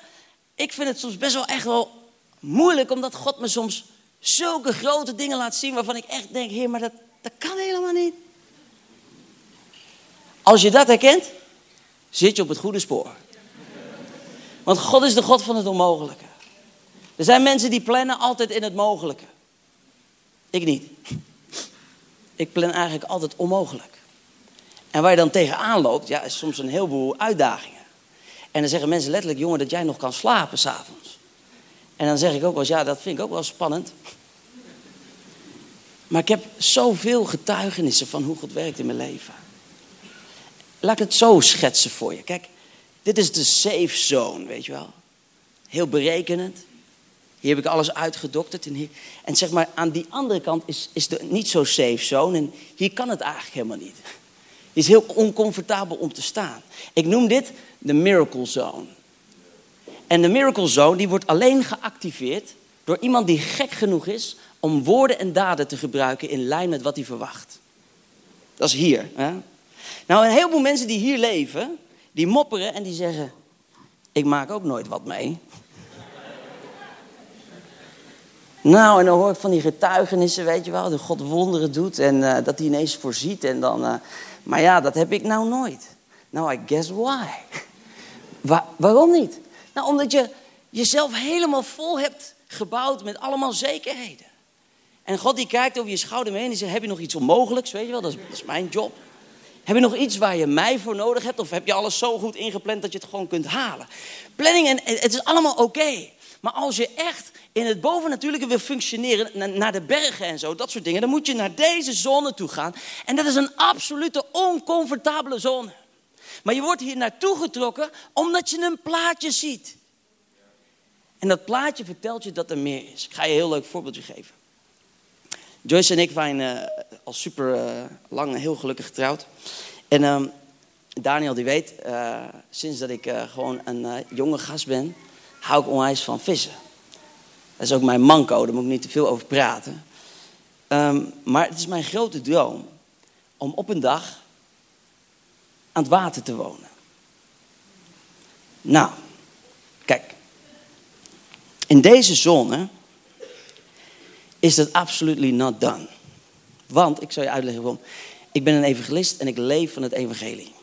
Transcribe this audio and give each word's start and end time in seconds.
ik 0.56 0.74
vind 0.74 0.88
het 0.88 1.00
soms 1.00 1.18
best 1.18 1.34
wel 1.34 1.46
echt 1.46 1.64
wel 1.64 2.12
moeilijk, 2.40 2.92
omdat 2.92 3.16
God 3.16 3.40
me 3.40 3.48
soms 3.48 3.84
zulke 4.20 4.74
grote 4.74 5.16
dingen 5.16 5.38
laat 5.38 5.56
zien 5.56 5.74
waarvan 5.74 5.96
ik 5.96 6.06
echt 6.06 6.34
denk, 6.34 6.52
heer, 6.52 6.70
maar 6.70 6.80
dat, 6.80 6.94
dat 7.22 7.32
kan 7.38 7.58
helemaal 7.58 7.94
niet. 7.94 8.14
Als 10.44 10.62
je 10.62 10.72
dat 10.72 10.88
herkent, 10.88 11.30
zit 12.10 12.36
je 12.36 12.42
op 12.42 12.50
het 12.50 12.58
goede 12.58 12.80
spoor. 12.80 13.16
Want 14.64 14.80
God 14.80 15.04
is 15.04 15.14
de 15.14 15.22
God 15.22 15.42
van 15.42 15.56
het 15.56 15.66
onmogelijke. 15.66 16.29
Er 17.20 17.26
zijn 17.26 17.44
mensen 17.44 17.70
die 17.70 17.82
plannen 17.82 18.20
altijd 18.20 18.50
in 18.50 18.64
het 18.64 18.76
mogelijke. 18.76 19.24
Ik 20.50 20.66
niet. 20.66 20.84
Ik 22.36 22.52
plan 22.52 22.72
eigenlijk 22.72 23.04
altijd 23.04 23.36
onmogelijk. 23.36 24.00
En 24.92 25.02
waar 25.02 25.12
je 25.12 25.18
dan 25.18 25.30
tegenaan 25.30 25.82
loopt, 25.82 26.08
ja, 26.08 26.22
is 26.22 26.38
soms 26.38 26.58
een 26.58 26.70
heleboel 26.70 27.20
uitdagingen. 27.20 27.82
En 28.52 28.62
dan 28.62 28.70
zeggen 28.70 28.90
mensen 28.90 29.12
letterlijk, 29.12 29.40
jongen, 29.40 29.60
dat 29.60 29.70
jij 29.70 29.84
nog 29.84 29.98
kan 29.98 30.14
slapen 30.14 30.58
s'avonds. 30.58 31.18
En 31.96 32.08
dan 32.08 32.18
zeg 32.18 32.34
ik 32.34 32.44
ook 32.44 32.52
wel 32.52 32.60
eens, 32.60 32.70
ja, 32.70 32.84
dat 32.84 33.02
vind 33.02 33.18
ik 33.18 33.24
ook 33.24 33.32
wel 33.32 33.44
spannend. 33.44 33.94
Maar 36.08 36.22
ik 36.22 36.28
heb 36.28 36.46
zoveel 36.58 37.26
getuigenissen 37.26 38.08
van 38.08 38.24
hoe 38.24 38.36
God 38.36 38.54
werkt 38.54 38.80
in 38.80 38.86
mijn 38.86 38.98
leven. 38.98 39.34
Laat 40.80 41.00
ik 41.00 41.06
het 41.06 41.14
zo 41.14 41.40
schetsen 41.40 41.92
voor 41.92 42.14
je. 42.14 42.24
Kijk, 42.24 42.48
dit 43.04 43.18
is 43.18 43.32
de 43.32 43.44
safe 43.44 43.98
zone, 43.98 44.46
weet 44.46 44.66
je 44.66 44.72
wel. 44.72 44.94
Heel 45.68 45.88
berekenend. 45.88 46.68
Hier 47.40 47.56
heb 47.56 47.66
ik 47.66 47.72
alles 47.72 47.94
uitgedokterd. 47.94 48.66
En, 48.66 48.90
en 49.24 49.36
zeg 49.36 49.50
maar, 49.50 49.70
aan 49.74 49.90
die 49.90 50.06
andere 50.10 50.42
kant 50.42 50.64
is, 50.66 50.90
is 50.94 51.08
de 51.08 51.20
niet 51.30 51.48
zo 51.48 51.64
safe 51.64 52.04
zone. 52.06 52.38
En 52.38 52.54
hier 52.76 52.94
kan 52.94 53.10
het 53.10 53.20
eigenlijk 53.20 53.54
helemaal 53.54 53.78
niet. 53.78 53.96
Het 54.04 54.84
is 54.84 54.88
heel 54.88 55.06
oncomfortabel 55.08 55.96
om 55.96 56.14
te 56.14 56.22
staan. 56.22 56.62
Ik 56.94 57.06
noem 57.06 57.28
dit 57.28 57.52
de 57.78 57.94
miracle 57.94 58.46
zone. 58.46 58.86
En 60.08 60.22
de 60.22 60.28
miracle 60.28 60.68
zone 60.68 60.98
die 60.98 61.10
wordt 61.10 61.28
alleen 61.28 61.64
geactiveerd 61.64 62.54
door 62.84 62.98
iemand 63.00 63.28
die 63.28 63.40
gek 63.40 63.72
genoeg 63.72 64.08
is 64.08 64.36
om 64.60 64.84
woorden 64.84 65.20
en 65.20 65.34
daden 65.34 65.68
te 65.68 65.78
gebruiken 65.78 66.30
in 66.30 66.48
lijn 66.48 66.70
met 66.70 66.82
wat 66.82 66.96
hij 66.96 67.06
verwacht. 67.06 67.60
Dat 68.56 68.68
is 68.68 68.76
hier. 68.76 69.10
Hè? 69.16 69.34
Nou, 70.06 70.26
een 70.26 70.32
heleboel 70.32 70.60
mensen 70.60 70.88
die 70.88 71.00
hier 71.00 71.18
leven, 71.18 71.78
die 72.12 72.28
mopperen 72.28 72.74
en 72.74 72.84
die 72.84 72.94
zeggen: 72.94 73.32
Ik 74.12 74.26
maak 74.26 74.52
ook 74.52 74.64
nooit 74.64 74.88
wat 74.88 75.06
mee. 75.06 75.38
Nou, 78.62 79.00
en 79.00 79.06
dan 79.06 79.20
hoor 79.20 79.32
ik 79.32 79.36
van 79.36 79.52
die 79.52 79.62
getuigenissen, 79.62 80.46
weet 80.46 80.66
je 80.66 80.72
wel, 80.72 80.90
dat 80.90 81.00
God 81.00 81.22
wonderen 81.22 81.72
doet 81.72 82.00
en 82.00 82.16
uh, 82.16 82.38
dat 82.44 82.58
hij 82.58 82.68
ineens 82.68 82.96
voorziet. 82.96 83.44
En 83.44 83.60
dan, 83.60 83.84
uh, 83.84 83.94
maar 84.44 84.62
ja, 84.62 84.82
dat 84.82 84.94
heb 84.94 85.12
ik 85.12 85.24
nou 85.24 85.48
nooit. 85.48 85.96
Nou, 86.30 86.54
I 86.54 86.60
guess 86.66 86.90
why. 86.90 87.26
waarom 88.76 89.12
niet? 89.12 89.40
Nou, 89.74 89.88
omdat 89.88 90.12
je 90.12 90.30
jezelf 90.70 91.14
helemaal 91.14 91.64
vol 91.64 92.00
hebt 92.00 92.36
gebouwd 92.48 93.04
met 93.04 93.20
allemaal 93.20 93.54
zekerheden. 93.54 94.26
En 95.04 95.18
God 95.18 95.36
die 95.36 95.48
kijkt 95.48 95.78
over 95.78 95.92
je 95.92 95.98
schouder 95.98 96.34
mee 96.34 96.44
en 96.44 96.50
die 96.50 96.58
zegt, 96.58 96.72
heb 96.72 96.82
je 96.82 96.88
nog 96.88 97.00
iets 97.00 97.16
onmogelijks? 97.16 97.72
Weet 97.72 97.86
je 97.86 97.92
wel, 97.92 98.02
dat 98.02 98.12
is, 98.12 98.18
dat 98.18 98.38
is 98.38 98.44
mijn 98.44 98.68
job. 98.68 98.96
Heb 99.64 99.76
je 99.76 99.82
nog 99.82 99.96
iets 99.96 100.18
waar 100.18 100.36
je 100.36 100.48
mij 100.48 100.80
voor 100.80 100.96
nodig 100.96 101.24
hebt? 101.24 101.40
Of 101.40 101.50
heb 101.50 101.66
je 101.66 101.74
alles 101.74 101.98
zo 101.98 102.20
goed 102.20 102.36
ingepland 102.36 102.82
dat 102.82 102.92
je 102.92 102.98
het 102.98 103.08
gewoon 103.10 103.28
kunt 103.28 103.46
halen? 103.46 103.88
Planning, 104.36 104.68
en 104.68 104.80
het 104.84 105.14
is 105.14 105.24
allemaal 105.24 105.54
oké. 105.54 106.10
Maar 106.40 106.54
als 106.54 106.76
je 106.76 106.90
echt 106.96 107.32
in 107.52 107.66
het 107.66 107.82
bovennatuurlijke 107.82 108.48
wil 108.48 108.60
functioneren, 108.60 109.58
naar 109.58 109.72
de 109.72 109.82
bergen 109.82 110.26
en 110.26 110.40
zo, 110.40 110.56
dat 110.56 110.72
soort 110.72 110.84
dingen, 110.84 111.02
dan 111.02 111.10
moet 111.10 111.28
je 111.28 111.34
naar 111.34 111.56
deze 111.56 111.94
zone 111.94 112.34
toe 112.34 112.48
gaan. 112.48 112.76
En 113.06 113.16
dat 113.16 113.26
is 113.26 113.36
een 113.36 113.56
absolute 113.56 114.26
oncomfortabele 114.32 115.40
zone. 115.40 115.72
Maar 116.44 116.54
je 116.54 116.62
wordt 116.62 116.82
hier 116.82 116.98
naartoe 116.98 117.38
getrokken 117.38 117.90
omdat 118.14 118.50
je 118.50 118.62
een 118.62 118.80
plaatje 118.84 119.32
ziet. 119.32 119.78
En 121.20 121.28
dat 121.28 121.46
plaatje 121.46 121.86
vertelt 121.86 122.24
je 122.24 122.32
dat 122.32 122.52
er 122.52 122.58
meer 122.58 122.84
is. 122.94 123.06
Ik 123.06 123.14
ga 123.14 123.24
je 123.24 123.30
een 123.30 123.36
heel 123.36 123.50
leuk 123.50 123.66
voorbeeldje 123.66 124.02
geven. 124.02 124.32
Joyce 125.62 125.94
en 125.94 126.00
ik 126.00 126.12
zijn 126.12 126.40
uh, 126.40 126.62
al 127.04 127.14
super 127.14 127.56
uh, 127.56 127.84
lang 128.10 128.38
heel 128.38 128.56
gelukkig 128.56 128.86
getrouwd. 128.86 129.26
En 129.88 130.02
uh, 130.02 130.22
Daniel 131.02 131.34
die 131.34 131.44
weet, 131.44 131.76
eh, 131.76 132.24
sinds 132.50 132.80
dat 132.80 132.90
ik 132.90 133.12
gewoon 133.28 133.62
een 133.66 134.06
jonge 134.10 134.38
gast 134.38 134.68
ben, 134.68 134.96
hou 135.40 135.64
ik 135.64 135.70
onwijs 135.70 136.04
van 136.04 136.20
vissen. 136.20 136.52
Dat 137.58 137.68
is 137.68 137.74
ook 137.74 137.82
mijn 137.82 138.02
manco, 138.02 138.46
daar 138.46 138.54
moet 138.54 138.64
ik 138.64 138.70
niet 138.70 138.82
te 138.82 138.90
veel 138.90 139.08
over 139.08 139.26
praten. 139.26 139.84
Um, 140.68 141.14
maar 141.24 141.48
het 141.48 141.58
is 141.58 141.68
mijn 141.68 141.84
grote 141.84 142.22
droom 142.22 142.68
om 143.38 143.52
op 143.56 143.70
een 143.70 143.80
dag 143.80 144.20
aan 145.72 145.84
het 145.84 145.92
water 145.92 146.24
te 146.24 146.36
wonen. 146.36 146.70
Nou, 148.62 148.90
kijk. 149.86 150.14
In 151.68 151.82
deze 151.82 152.16
zone 152.16 152.68
is 154.40 154.56
dat 154.56 154.74
absolutely 154.74 155.32
not 155.32 155.62
done. 155.62 155.88
Want, 156.68 157.02
ik 157.02 157.12
zal 157.12 157.24
je 157.24 157.30
uitleggen 157.30 157.64
waarom. 157.64 157.82
Ik 158.32 158.44
ben 158.44 158.54
een 158.54 158.64
evangelist 158.64 159.20
en 159.20 159.28
ik 159.28 159.38
leef 159.38 159.74
van 159.74 159.84
het 159.84 159.92
evangelie. 159.92 160.54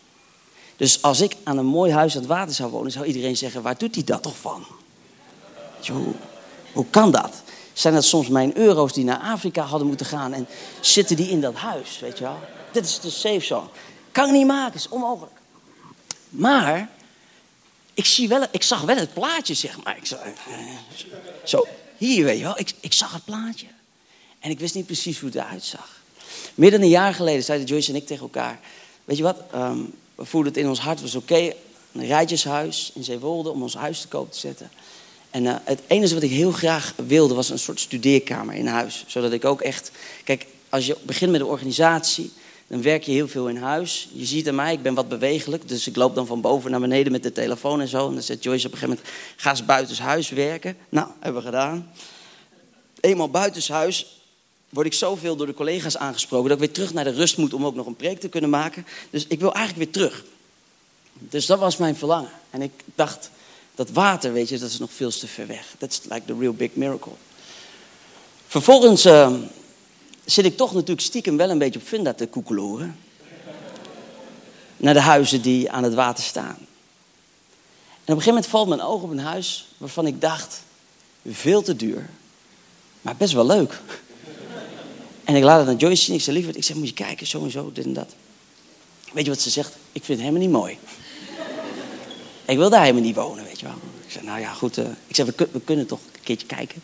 Dus 0.76 1.02
als 1.02 1.20
ik 1.20 1.36
aan 1.44 1.58
een 1.58 1.66
mooi 1.66 1.92
huis 1.92 2.14
aan 2.14 2.20
het 2.20 2.28
water 2.28 2.54
zou 2.54 2.70
wonen, 2.70 2.92
zou 2.92 3.04
iedereen 3.04 3.36
zeggen: 3.36 3.62
waar 3.62 3.78
doet 3.78 3.94
hij 3.94 4.04
dat 4.04 4.22
toch 4.22 4.36
van? 4.36 4.66
Hoe, 5.86 6.14
hoe 6.72 6.86
kan 6.90 7.10
dat? 7.10 7.42
Zijn 7.72 7.94
dat 7.94 8.04
soms 8.04 8.28
mijn 8.28 8.56
euro's 8.56 8.92
die 8.92 9.04
naar 9.04 9.18
Afrika 9.18 9.62
hadden 9.62 9.88
moeten 9.88 10.06
gaan 10.06 10.32
en 10.32 10.46
zitten 10.80 11.16
die 11.16 11.30
in 11.30 11.40
dat 11.40 11.54
huis, 11.54 11.98
weet 11.98 12.18
je 12.18 12.24
wel? 12.24 12.38
Dit 12.72 12.84
is 12.84 13.00
de 13.00 13.10
safe 13.10 13.40
zone. 13.40 13.68
Kan 14.12 14.26
ik 14.26 14.32
niet 14.32 14.46
maken, 14.46 14.74
is 14.74 14.88
onmogelijk. 14.88 15.36
Maar 16.28 16.88
ik, 17.94 18.04
zie 18.04 18.28
wel, 18.28 18.46
ik 18.50 18.62
zag 18.62 18.80
wel 18.80 18.96
het 18.96 19.12
plaatje, 19.12 19.54
zeg 19.54 19.82
maar. 19.84 19.96
Ik 19.96 20.06
zag, 20.06 20.18
zo, 21.44 21.66
hier 21.96 22.24
weet 22.24 22.38
je 22.38 22.44
wel. 22.44 22.58
Ik, 22.58 22.72
ik 22.80 22.92
zag 22.92 23.12
het 23.12 23.24
plaatje. 23.24 23.66
En 24.38 24.50
ik 24.50 24.58
wist 24.58 24.74
niet 24.74 24.86
precies 24.86 25.18
hoe 25.18 25.28
het 25.28 25.38
eruit 25.38 25.64
zag. 25.64 26.00
Meer 26.54 26.70
dan 26.70 26.80
een 26.80 26.88
jaar 26.88 27.14
geleden 27.14 27.44
zeiden 27.44 27.66
Joyce 27.66 27.90
en 27.90 27.96
ik 27.96 28.06
tegen 28.06 28.22
elkaar... 28.22 28.60
Weet 29.04 29.16
je 29.16 29.22
wat, 29.22 29.36
ehm, 29.52 29.78
we 30.16 30.24
voelden 30.24 30.52
het 30.52 30.60
in 30.60 30.68
ons 30.68 30.80
hart, 30.80 31.00
was 31.00 31.14
oké. 31.14 31.52
een 31.92 32.06
rijtjeshuis 32.06 32.90
in 32.94 33.04
Zeewolde 33.04 33.50
om 33.50 33.62
ons 33.62 33.74
huis 33.74 34.00
te 34.00 34.08
koop 34.08 34.32
te 34.32 34.38
zetten. 34.38 34.70
En 35.30 35.44
uh, 35.44 35.54
het 35.64 35.80
enige 35.86 36.14
wat 36.14 36.22
ik 36.22 36.30
heel 36.30 36.52
graag 36.52 36.94
wilde 37.06 37.34
was 37.34 37.50
een 37.50 37.58
soort 37.58 37.80
studeerkamer 37.80 38.54
in 38.54 38.66
huis. 38.66 39.04
Zodat 39.06 39.32
ik 39.32 39.44
ook 39.44 39.60
echt... 39.60 39.90
Kijk, 40.24 40.46
als 40.68 40.86
je 40.86 40.96
begint 41.02 41.30
met 41.30 41.40
een 41.40 41.46
organisatie 41.46 42.32
dan 42.66 42.82
werk 42.82 43.02
je 43.02 43.12
heel 43.12 43.28
veel 43.28 43.48
in 43.48 43.56
huis. 43.56 44.08
Je 44.12 44.24
ziet 44.24 44.48
aan 44.48 44.54
mij, 44.54 44.72
ik 44.72 44.82
ben 44.82 44.94
wat 44.94 45.08
bewegelijk. 45.08 45.68
Dus 45.68 45.86
ik 45.86 45.96
loop 45.96 46.14
dan 46.14 46.26
van 46.26 46.40
boven 46.40 46.70
naar 46.70 46.80
beneden 46.80 47.12
met 47.12 47.22
de 47.22 47.32
telefoon 47.32 47.80
en 47.80 47.88
zo. 47.88 48.08
En 48.08 48.14
dan 48.14 48.22
zegt 48.22 48.42
Joyce 48.42 48.66
op 48.66 48.72
een 48.72 48.78
gegeven 48.78 48.98
moment, 49.04 49.16
ga 49.36 49.50
eens 49.50 49.64
buitenshuis 49.64 50.28
werken. 50.28 50.76
Nou, 50.88 51.08
hebben 51.20 51.42
we 51.42 51.48
gedaan. 51.48 51.90
Eenmaal 53.00 53.30
buitenshuis 53.30 54.15
word 54.68 54.86
ik 54.86 54.92
zoveel 54.92 55.36
door 55.36 55.46
de 55.46 55.54
collega's 55.54 55.96
aangesproken... 55.96 56.48
dat 56.48 56.58
ik 56.58 56.64
weer 56.64 56.74
terug 56.74 56.92
naar 56.92 57.04
de 57.04 57.10
rust 57.10 57.36
moet 57.36 57.54
om 57.54 57.66
ook 57.66 57.74
nog 57.74 57.86
een 57.86 57.96
preek 57.96 58.20
te 58.20 58.28
kunnen 58.28 58.50
maken. 58.50 58.86
Dus 59.10 59.26
ik 59.26 59.40
wil 59.40 59.54
eigenlijk 59.54 59.84
weer 59.84 60.02
terug. 60.02 60.24
Dus 61.12 61.46
dat 61.46 61.58
was 61.58 61.76
mijn 61.76 61.96
verlangen. 61.96 62.30
En 62.50 62.62
ik 62.62 62.72
dacht, 62.94 63.30
dat 63.74 63.90
water, 63.90 64.32
weet 64.32 64.48
je, 64.48 64.58
dat 64.58 64.70
is 64.70 64.78
nog 64.78 64.92
veel 64.92 65.10
te 65.10 65.26
ver 65.26 65.46
weg. 65.46 65.74
That's 65.78 66.00
like 66.02 66.22
the 66.26 66.36
real 66.38 66.54
big 66.54 66.70
miracle. 66.74 67.12
Vervolgens... 68.46 69.06
Uh, 69.06 69.34
zit 70.26 70.44
ik 70.44 70.56
toch 70.56 70.72
natuurlijk 70.72 71.00
stiekem 71.00 71.36
wel 71.36 71.50
een 71.50 71.58
beetje 71.58 71.80
op 71.80 71.86
Funda 71.86 72.14
te 72.14 72.26
koekeloren. 72.26 72.98
Naar 74.76 74.94
de 74.94 75.00
huizen 75.00 75.42
die 75.42 75.70
aan 75.70 75.82
het 75.82 75.94
water 75.94 76.24
staan. 76.24 76.56
En 78.04 78.12
op 78.12 78.18
een 78.18 78.22
gegeven 78.22 78.32
moment 78.32 78.46
valt 78.46 78.68
mijn 78.68 78.80
oog 78.80 79.02
op 79.02 79.10
een 79.10 79.18
huis 79.18 79.66
waarvan 79.76 80.06
ik 80.06 80.20
dacht, 80.20 80.62
veel 81.30 81.62
te 81.62 81.76
duur, 81.76 82.08
maar 83.00 83.16
best 83.16 83.32
wel 83.32 83.46
leuk. 83.46 83.80
En 85.26 85.34
ik 85.34 85.42
laat 85.42 85.58
het 85.58 85.68
aan 85.68 85.76
Joyce 85.76 86.04
zien. 86.04 86.14
Ik 86.14 86.20
zei, 86.20 86.36
lieverd, 86.36 86.56
ik 86.56 86.64
zeg, 86.64 86.76
moet 86.76 86.88
je 86.88 86.94
kijken, 86.94 87.26
zo 87.26 87.44
en 87.44 87.50
zo, 87.50 87.70
dit 87.72 87.84
en 87.84 87.92
dat. 87.92 88.14
Weet 89.12 89.24
je 89.24 89.30
wat 89.30 89.40
ze 89.40 89.50
zegt? 89.50 89.76
Ik 89.92 90.04
vind 90.04 90.18
helemaal 90.18 90.40
niet 90.40 90.50
mooi. 90.50 90.78
ik 92.44 92.56
wil 92.56 92.70
daar 92.70 92.80
helemaal 92.80 93.02
niet 93.02 93.14
wonen, 93.14 93.44
weet 93.44 93.60
je 93.60 93.66
wel. 93.66 93.74
Ik 94.06 94.12
zeg, 94.12 94.22
nou 94.22 94.40
ja, 94.40 94.52
goed. 94.52 94.78
Uh, 94.78 94.84
ik 95.06 95.16
zeg, 95.16 95.26
we, 95.26 95.60
kunnen 95.64 95.86
toch 95.86 96.00
een 96.14 96.20
keertje 96.22 96.46
kijken. 96.46 96.82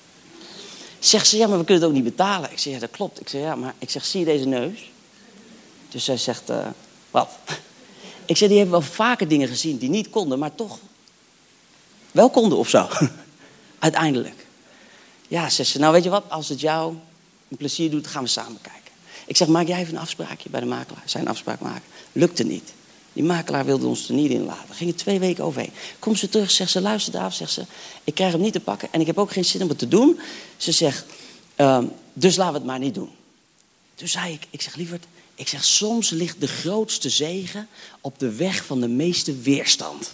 Zegt 0.99 1.27
ze, 1.27 1.37
ja, 1.37 1.47
maar 1.47 1.59
we 1.59 1.65
kunnen 1.65 1.83
het 1.83 1.93
ook 1.93 1.99
niet 2.03 2.17
betalen. 2.17 2.51
Ik 2.51 2.59
zeg, 2.59 2.73
ja, 2.73 2.79
dat 2.79 2.91
klopt. 2.91 3.21
Ik 3.21 3.29
zeg, 3.29 3.41
ja, 3.41 3.55
maar 3.55 3.75
ik 3.79 3.91
zeg, 3.91 4.05
zie 4.05 4.21
je 4.21 4.27
deze 4.27 4.45
neus? 4.45 4.91
Dus 5.89 6.05
zij 6.05 6.17
zegt, 6.17 6.51
uh, 6.51 6.67
wat? 7.11 7.29
Ik 8.25 8.37
zeg, 8.37 8.49
die 8.49 8.59
hebben 8.59 8.81
wel 8.81 8.89
vaker 8.91 9.29
dingen 9.29 9.49
gezien 9.49 9.79
die 9.79 9.89
niet 9.89 10.11
konden, 10.11 10.39
maar 10.39 10.55
toch 10.55 10.79
wel 12.11 12.31
konden 12.31 12.59
of 12.59 12.69
zo. 12.69 12.89
Uiteindelijk. 13.79 14.47
Ja, 15.29 15.49
zegt 15.51 15.71
ze, 15.71 15.79
nou 15.79 15.93
weet 15.93 16.05
je 16.05 16.11
wat, 16.11 16.25
als 16.29 16.49
het 16.49 16.61
jou 16.61 16.95
een 17.53 17.59
plezier 17.59 17.91
doet, 17.91 18.07
gaan 18.07 18.23
we 18.23 18.29
samen 18.29 18.59
kijken. 18.61 18.81
Ik 19.27 19.37
zeg, 19.37 19.49
maak 19.49 19.67
jij 19.67 19.79
even 19.79 19.95
een 19.95 20.01
afspraakje 20.01 20.51
bij 20.51 20.61
de 20.61 20.67
makelaar. 20.67 21.03
Zijn 21.05 21.29
afspraak 21.29 21.61
maken. 21.61 21.83
Lukte 22.13 22.45
niet. 22.45 22.73
Die 23.13 23.25
makelaar 23.25 23.65
wilde 23.65 23.87
ons 23.87 24.09
er 24.09 24.15
niet 24.15 24.31
in 24.31 24.45
laten. 24.45 24.75
Gingen 24.75 24.95
twee 24.95 25.19
weken 25.19 25.45
overheen. 25.45 25.73
Komt 25.99 26.19
ze 26.19 26.29
terug, 26.29 26.51
zegt 26.51 26.71
ze, 26.71 26.81
luister 26.81 27.13
daar, 27.13 27.33
zegt 27.33 27.53
ze. 27.53 27.65
Ik 28.05 28.15
krijg 28.15 28.33
hem 28.33 28.41
niet 28.41 28.53
te 28.53 28.61
pakken 28.61 28.89
en 28.91 29.01
ik 29.01 29.07
heb 29.07 29.19
ook 29.19 29.33
geen 29.33 29.45
zin 29.45 29.63
om 29.63 29.69
het 29.69 29.79
te 29.79 29.89
doen. 29.89 30.21
Ze 30.57 30.73
zegt, 30.73 31.05
ehm, 31.57 31.85
dus 32.13 32.37
laten 32.37 32.53
we 32.53 32.59
het 32.59 32.69
maar 32.69 32.79
niet 32.79 32.95
doen. 32.95 33.11
Toen 33.95 34.09
zei 34.09 34.33
ik, 34.33 34.47
ik 34.51 34.63
zeg 34.63 34.75
lieverd, 34.75 35.05
ik 35.35 35.49
zeg 35.49 35.65
soms 35.65 36.11
ligt 36.11 36.41
de 36.41 36.49
grootste 36.49 37.09
zegen 37.09 37.69
op 38.01 38.19
de 38.19 38.35
weg 38.35 38.65
van 38.65 38.81
de 38.81 38.89
meeste 38.89 39.37
weerstand. 39.37 40.11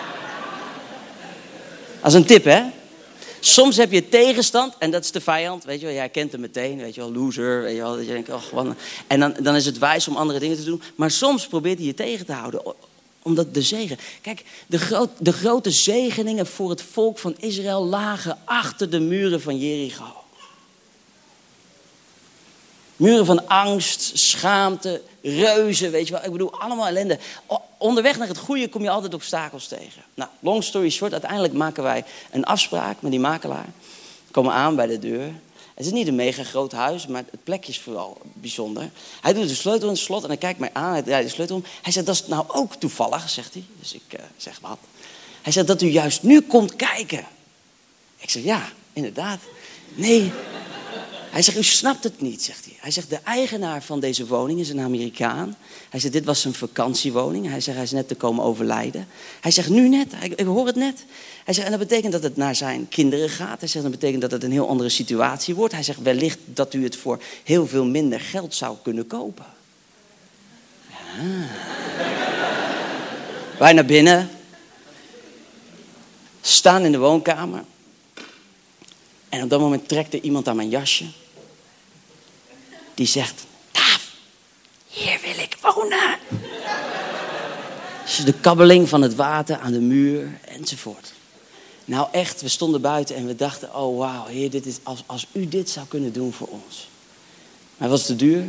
Als 2.00 2.14
een 2.14 2.24
tip, 2.24 2.44
hè? 2.44 2.62
Soms 3.40 3.76
heb 3.76 3.92
je 3.92 4.08
tegenstand 4.08 4.74
en 4.78 4.90
dat 4.90 5.04
is 5.04 5.10
de 5.10 5.20
vijand. 5.20 5.64
Weet 5.64 5.80
je 5.80 5.86
wel, 5.86 5.94
jij 5.94 6.08
kent 6.08 6.32
hem 6.32 6.40
meteen. 6.40 6.78
Weet 6.78 6.94
je 6.94 7.00
wel, 7.00 7.12
loser. 7.12 7.62
Weet 7.62 7.74
je 7.74 7.82
wel, 7.82 7.96
dat 7.96 8.06
je 8.06 8.12
denkt, 8.12 8.30
oh. 8.30 8.70
En 9.06 9.20
dan, 9.20 9.34
dan 9.40 9.56
is 9.56 9.64
het 9.64 9.78
wijs 9.78 10.08
om 10.08 10.16
andere 10.16 10.38
dingen 10.38 10.56
te 10.56 10.64
doen. 10.64 10.82
Maar 10.94 11.10
soms 11.10 11.46
probeert 11.46 11.78
hij 11.78 11.86
je 11.86 11.94
tegen 11.94 12.26
te 12.26 12.32
houden. 12.32 12.62
Omdat 13.22 13.54
de 13.54 13.62
zegen. 13.62 13.98
Kijk, 14.20 14.44
de, 14.66 14.78
groot, 14.78 15.10
de 15.18 15.32
grote 15.32 15.70
zegeningen 15.70 16.46
voor 16.46 16.70
het 16.70 16.82
volk 16.82 17.18
van 17.18 17.34
Israël 17.38 17.84
lagen 17.84 18.38
achter 18.44 18.90
de 18.90 19.00
muren 19.00 19.40
van 19.40 19.58
Jericho. 19.58 20.04
Muren 22.96 23.26
van 23.26 23.48
angst, 23.48 24.10
schaamte, 24.18 25.02
reuzen, 25.22 25.90
weet 25.90 26.06
je 26.06 26.12
wel. 26.12 26.24
Ik 26.24 26.32
bedoel, 26.32 26.60
allemaal 26.60 26.86
ellende. 26.86 27.18
Onderweg 27.78 28.18
naar 28.18 28.28
het 28.28 28.38
goede 28.38 28.68
kom 28.68 28.82
je 28.82 28.90
altijd 28.90 29.14
obstakels 29.14 29.66
tegen. 29.66 30.02
Nou, 30.14 30.30
long 30.40 30.64
story 30.64 30.90
short, 30.90 31.12
uiteindelijk 31.12 31.52
maken 31.52 31.82
wij 31.82 32.04
een 32.30 32.44
afspraak 32.44 32.96
met 33.00 33.10
die 33.10 33.20
makelaar. 33.20 33.68
Komen 34.30 34.52
aan 34.52 34.76
bij 34.76 34.86
de 34.86 34.98
deur. 34.98 35.32
Het 35.74 35.86
is 35.86 35.92
niet 35.92 36.08
een 36.08 36.14
mega 36.14 36.44
groot 36.44 36.72
huis, 36.72 37.06
maar 37.06 37.24
het 37.30 37.44
plekje 37.44 37.72
is 37.72 37.80
vooral 37.80 38.18
bijzonder. 38.32 38.90
Hij 39.20 39.32
doet 39.32 39.48
de 39.48 39.54
sleutel 39.54 39.88
in 39.88 39.94
het 39.94 40.02
slot 40.02 40.22
en 40.22 40.28
hij 40.28 40.36
kijkt 40.36 40.58
mij 40.58 40.70
aan. 40.72 40.92
Hij 40.92 41.02
draait 41.02 41.24
de 41.24 41.32
sleutel 41.32 41.56
om. 41.56 41.64
Hij 41.82 41.92
zegt, 41.92 42.06
dat 42.06 42.14
is 42.14 42.26
nou 42.26 42.44
ook 42.48 42.74
toevallig, 42.74 43.30
zegt 43.30 43.54
hij. 43.54 43.64
Dus 43.78 43.94
ik 43.94 44.02
uh, 44.14 44.20
zeg, 44.36 44.58
wat? 44.60 44.78
Hij 45.42 45.52
zegt, 45.52 45.66
dat 45.66 45.82
u 45.82 45.86
juist 45.86 46.22
nu 46.22 46.40
komt 46.40 46.76
kijken. 46.76 47.26
Ik 48.16 48.30
zeg, 48.30 48.42
ja, 48.42 48.68
inderdaad. 48.92 49.38
Nee, 49.94 50.32
hij 51.30 51.42
zegt, 51.42 51.58
u 51.58 51.62
snapt 51.62 52.04
het 52.04 52.20
niet, 52.20 52.42
zegt 52.42 52.64
hij. 52.64 52.76
Hij 52.80 52.90
zegt, 52.90 53.10
de 53.10 53.20
eigenaar 53.24 53.82
van 53.82 54.00
deze 54.00 54.26
woning 54.26 54.60
is 54.60 54.68
een 54.68 54.80
Amerikaan. 54.80 55.56
Hij 55.88 56.00
zegt, 56.00 56.12
dit 56.12 56.24
was 56.24 56.40
zijn 56.40 56.54
vakantiewoning. 56.54 57.48
Hij 57.48 57.60
zegt, 57.60 57.76
hij 57.76 57.86
is 57.86 57.92
net 57.92 58.08
te 58.08 58.14
komen 58.14 58.44
overlijden. 58.44 59.08
Hij 59.40 59.50
zegt, 59.50 59.68
nu 59.68 59.88
net, 59.88 60.12
ik, 60.36 60.46
hoor 60.46 60.66
het 60.66 60.76
net. 60.76 61.04
Hij 61.44 61.54
zegt, 61.54 61.66
en 61.66 61.78
dat 61.78 61.88
betekent 61.88 62.12
dat 62.12 62.22
het 62.22 62.36
naar 62.36 62.54
zijn 62.54 62.88
kinderen 62.88 63.28
gaat. 63.28 63.60
Hij 63.60 63.68
zegt, 63.68 63.84
dat 63.84 63.92
betekent 63.92 64.20
dat 64.20 64.30
het 64.30 64.42
een 64.42 64.52
heel 64.52 64.68
andere 64.68 64.88
situatie 64.88 65.54
wordt. 65.54 65.74
Hij 65.74 65.82
zegt, 65.82 66.02
wellicht 66.02 66.38
dat 66.44 66.74
u 66.74 66.82
het 66.82 66.96
voor 66.96 67.22
heel 67.44 67.66
veel 67.66 67.84
minder 67.84 68.20
geld 68.20 68.54
zou 68.54 68.76
kunnen 68.82 69.06
kopen. 69.06 69.46
Ja. 70.88 71.24
Wij 73.58 73.72
naar 73.72 73.84
binnen. 73.84 74.30
Staan 76.40 76.82
in 76.82 76.92
de 76.92 76.98
woonkamer. 76.98 77.64
En 79.28 79.42
op 79.42 79.50
dat 79.50 79.60
moment 79.60 79.88
trekt 79.88 80.14
er 80.14 80.20
iemand 80.20 80.48
aan 80.48 80.56
mijn 80.56 80.68
jasje. 80.68 81.04
Die 82.94 83.06
zegt, 83.06 83.44
Taaf, 83.70 84.12
hier 84.86 85.18
wil 85.22 85.44
ik 85.44 85.56
wonen. 85.62 86.18
Dus 88.04 88.24
de 88.24 88.32
kabbeling 88.32 88.88
van 88.88 89.02
het 89.02 89.14
water 89.14 89.58
aan 89.58 89.72
de 89.72 89.80
muur 89.80 90.38
enzovoort. 90.44 91.12
Nou 91.84 92.08
echt, 92.12 92.40
we 92.40 92.48
stonden 92.48 92.80
buiten 92.80 93.16
en 93.16 93.26
we 93.26 93.36
dachten, 93.36 93.74
oh 93.74 93.98
wauw, 93.98 94.26
heer, 94.26 94.50
dit 94.50 94.66
is, 94.66 94.78
als, 94.82 95.02
als 95.06 95.26
u 95.32 95.48
dit 95.48 95.70
zou 95.70 95.86
kunnen 95.86 96.12
doen 96.12 96.32
voor 96.32 96.48
ons. 96.48 96.88
Maar 97.76 97.88
het 97.88 97.98
was 97.98 98.06
te 98.06 98.16
duur, 98.16 98.48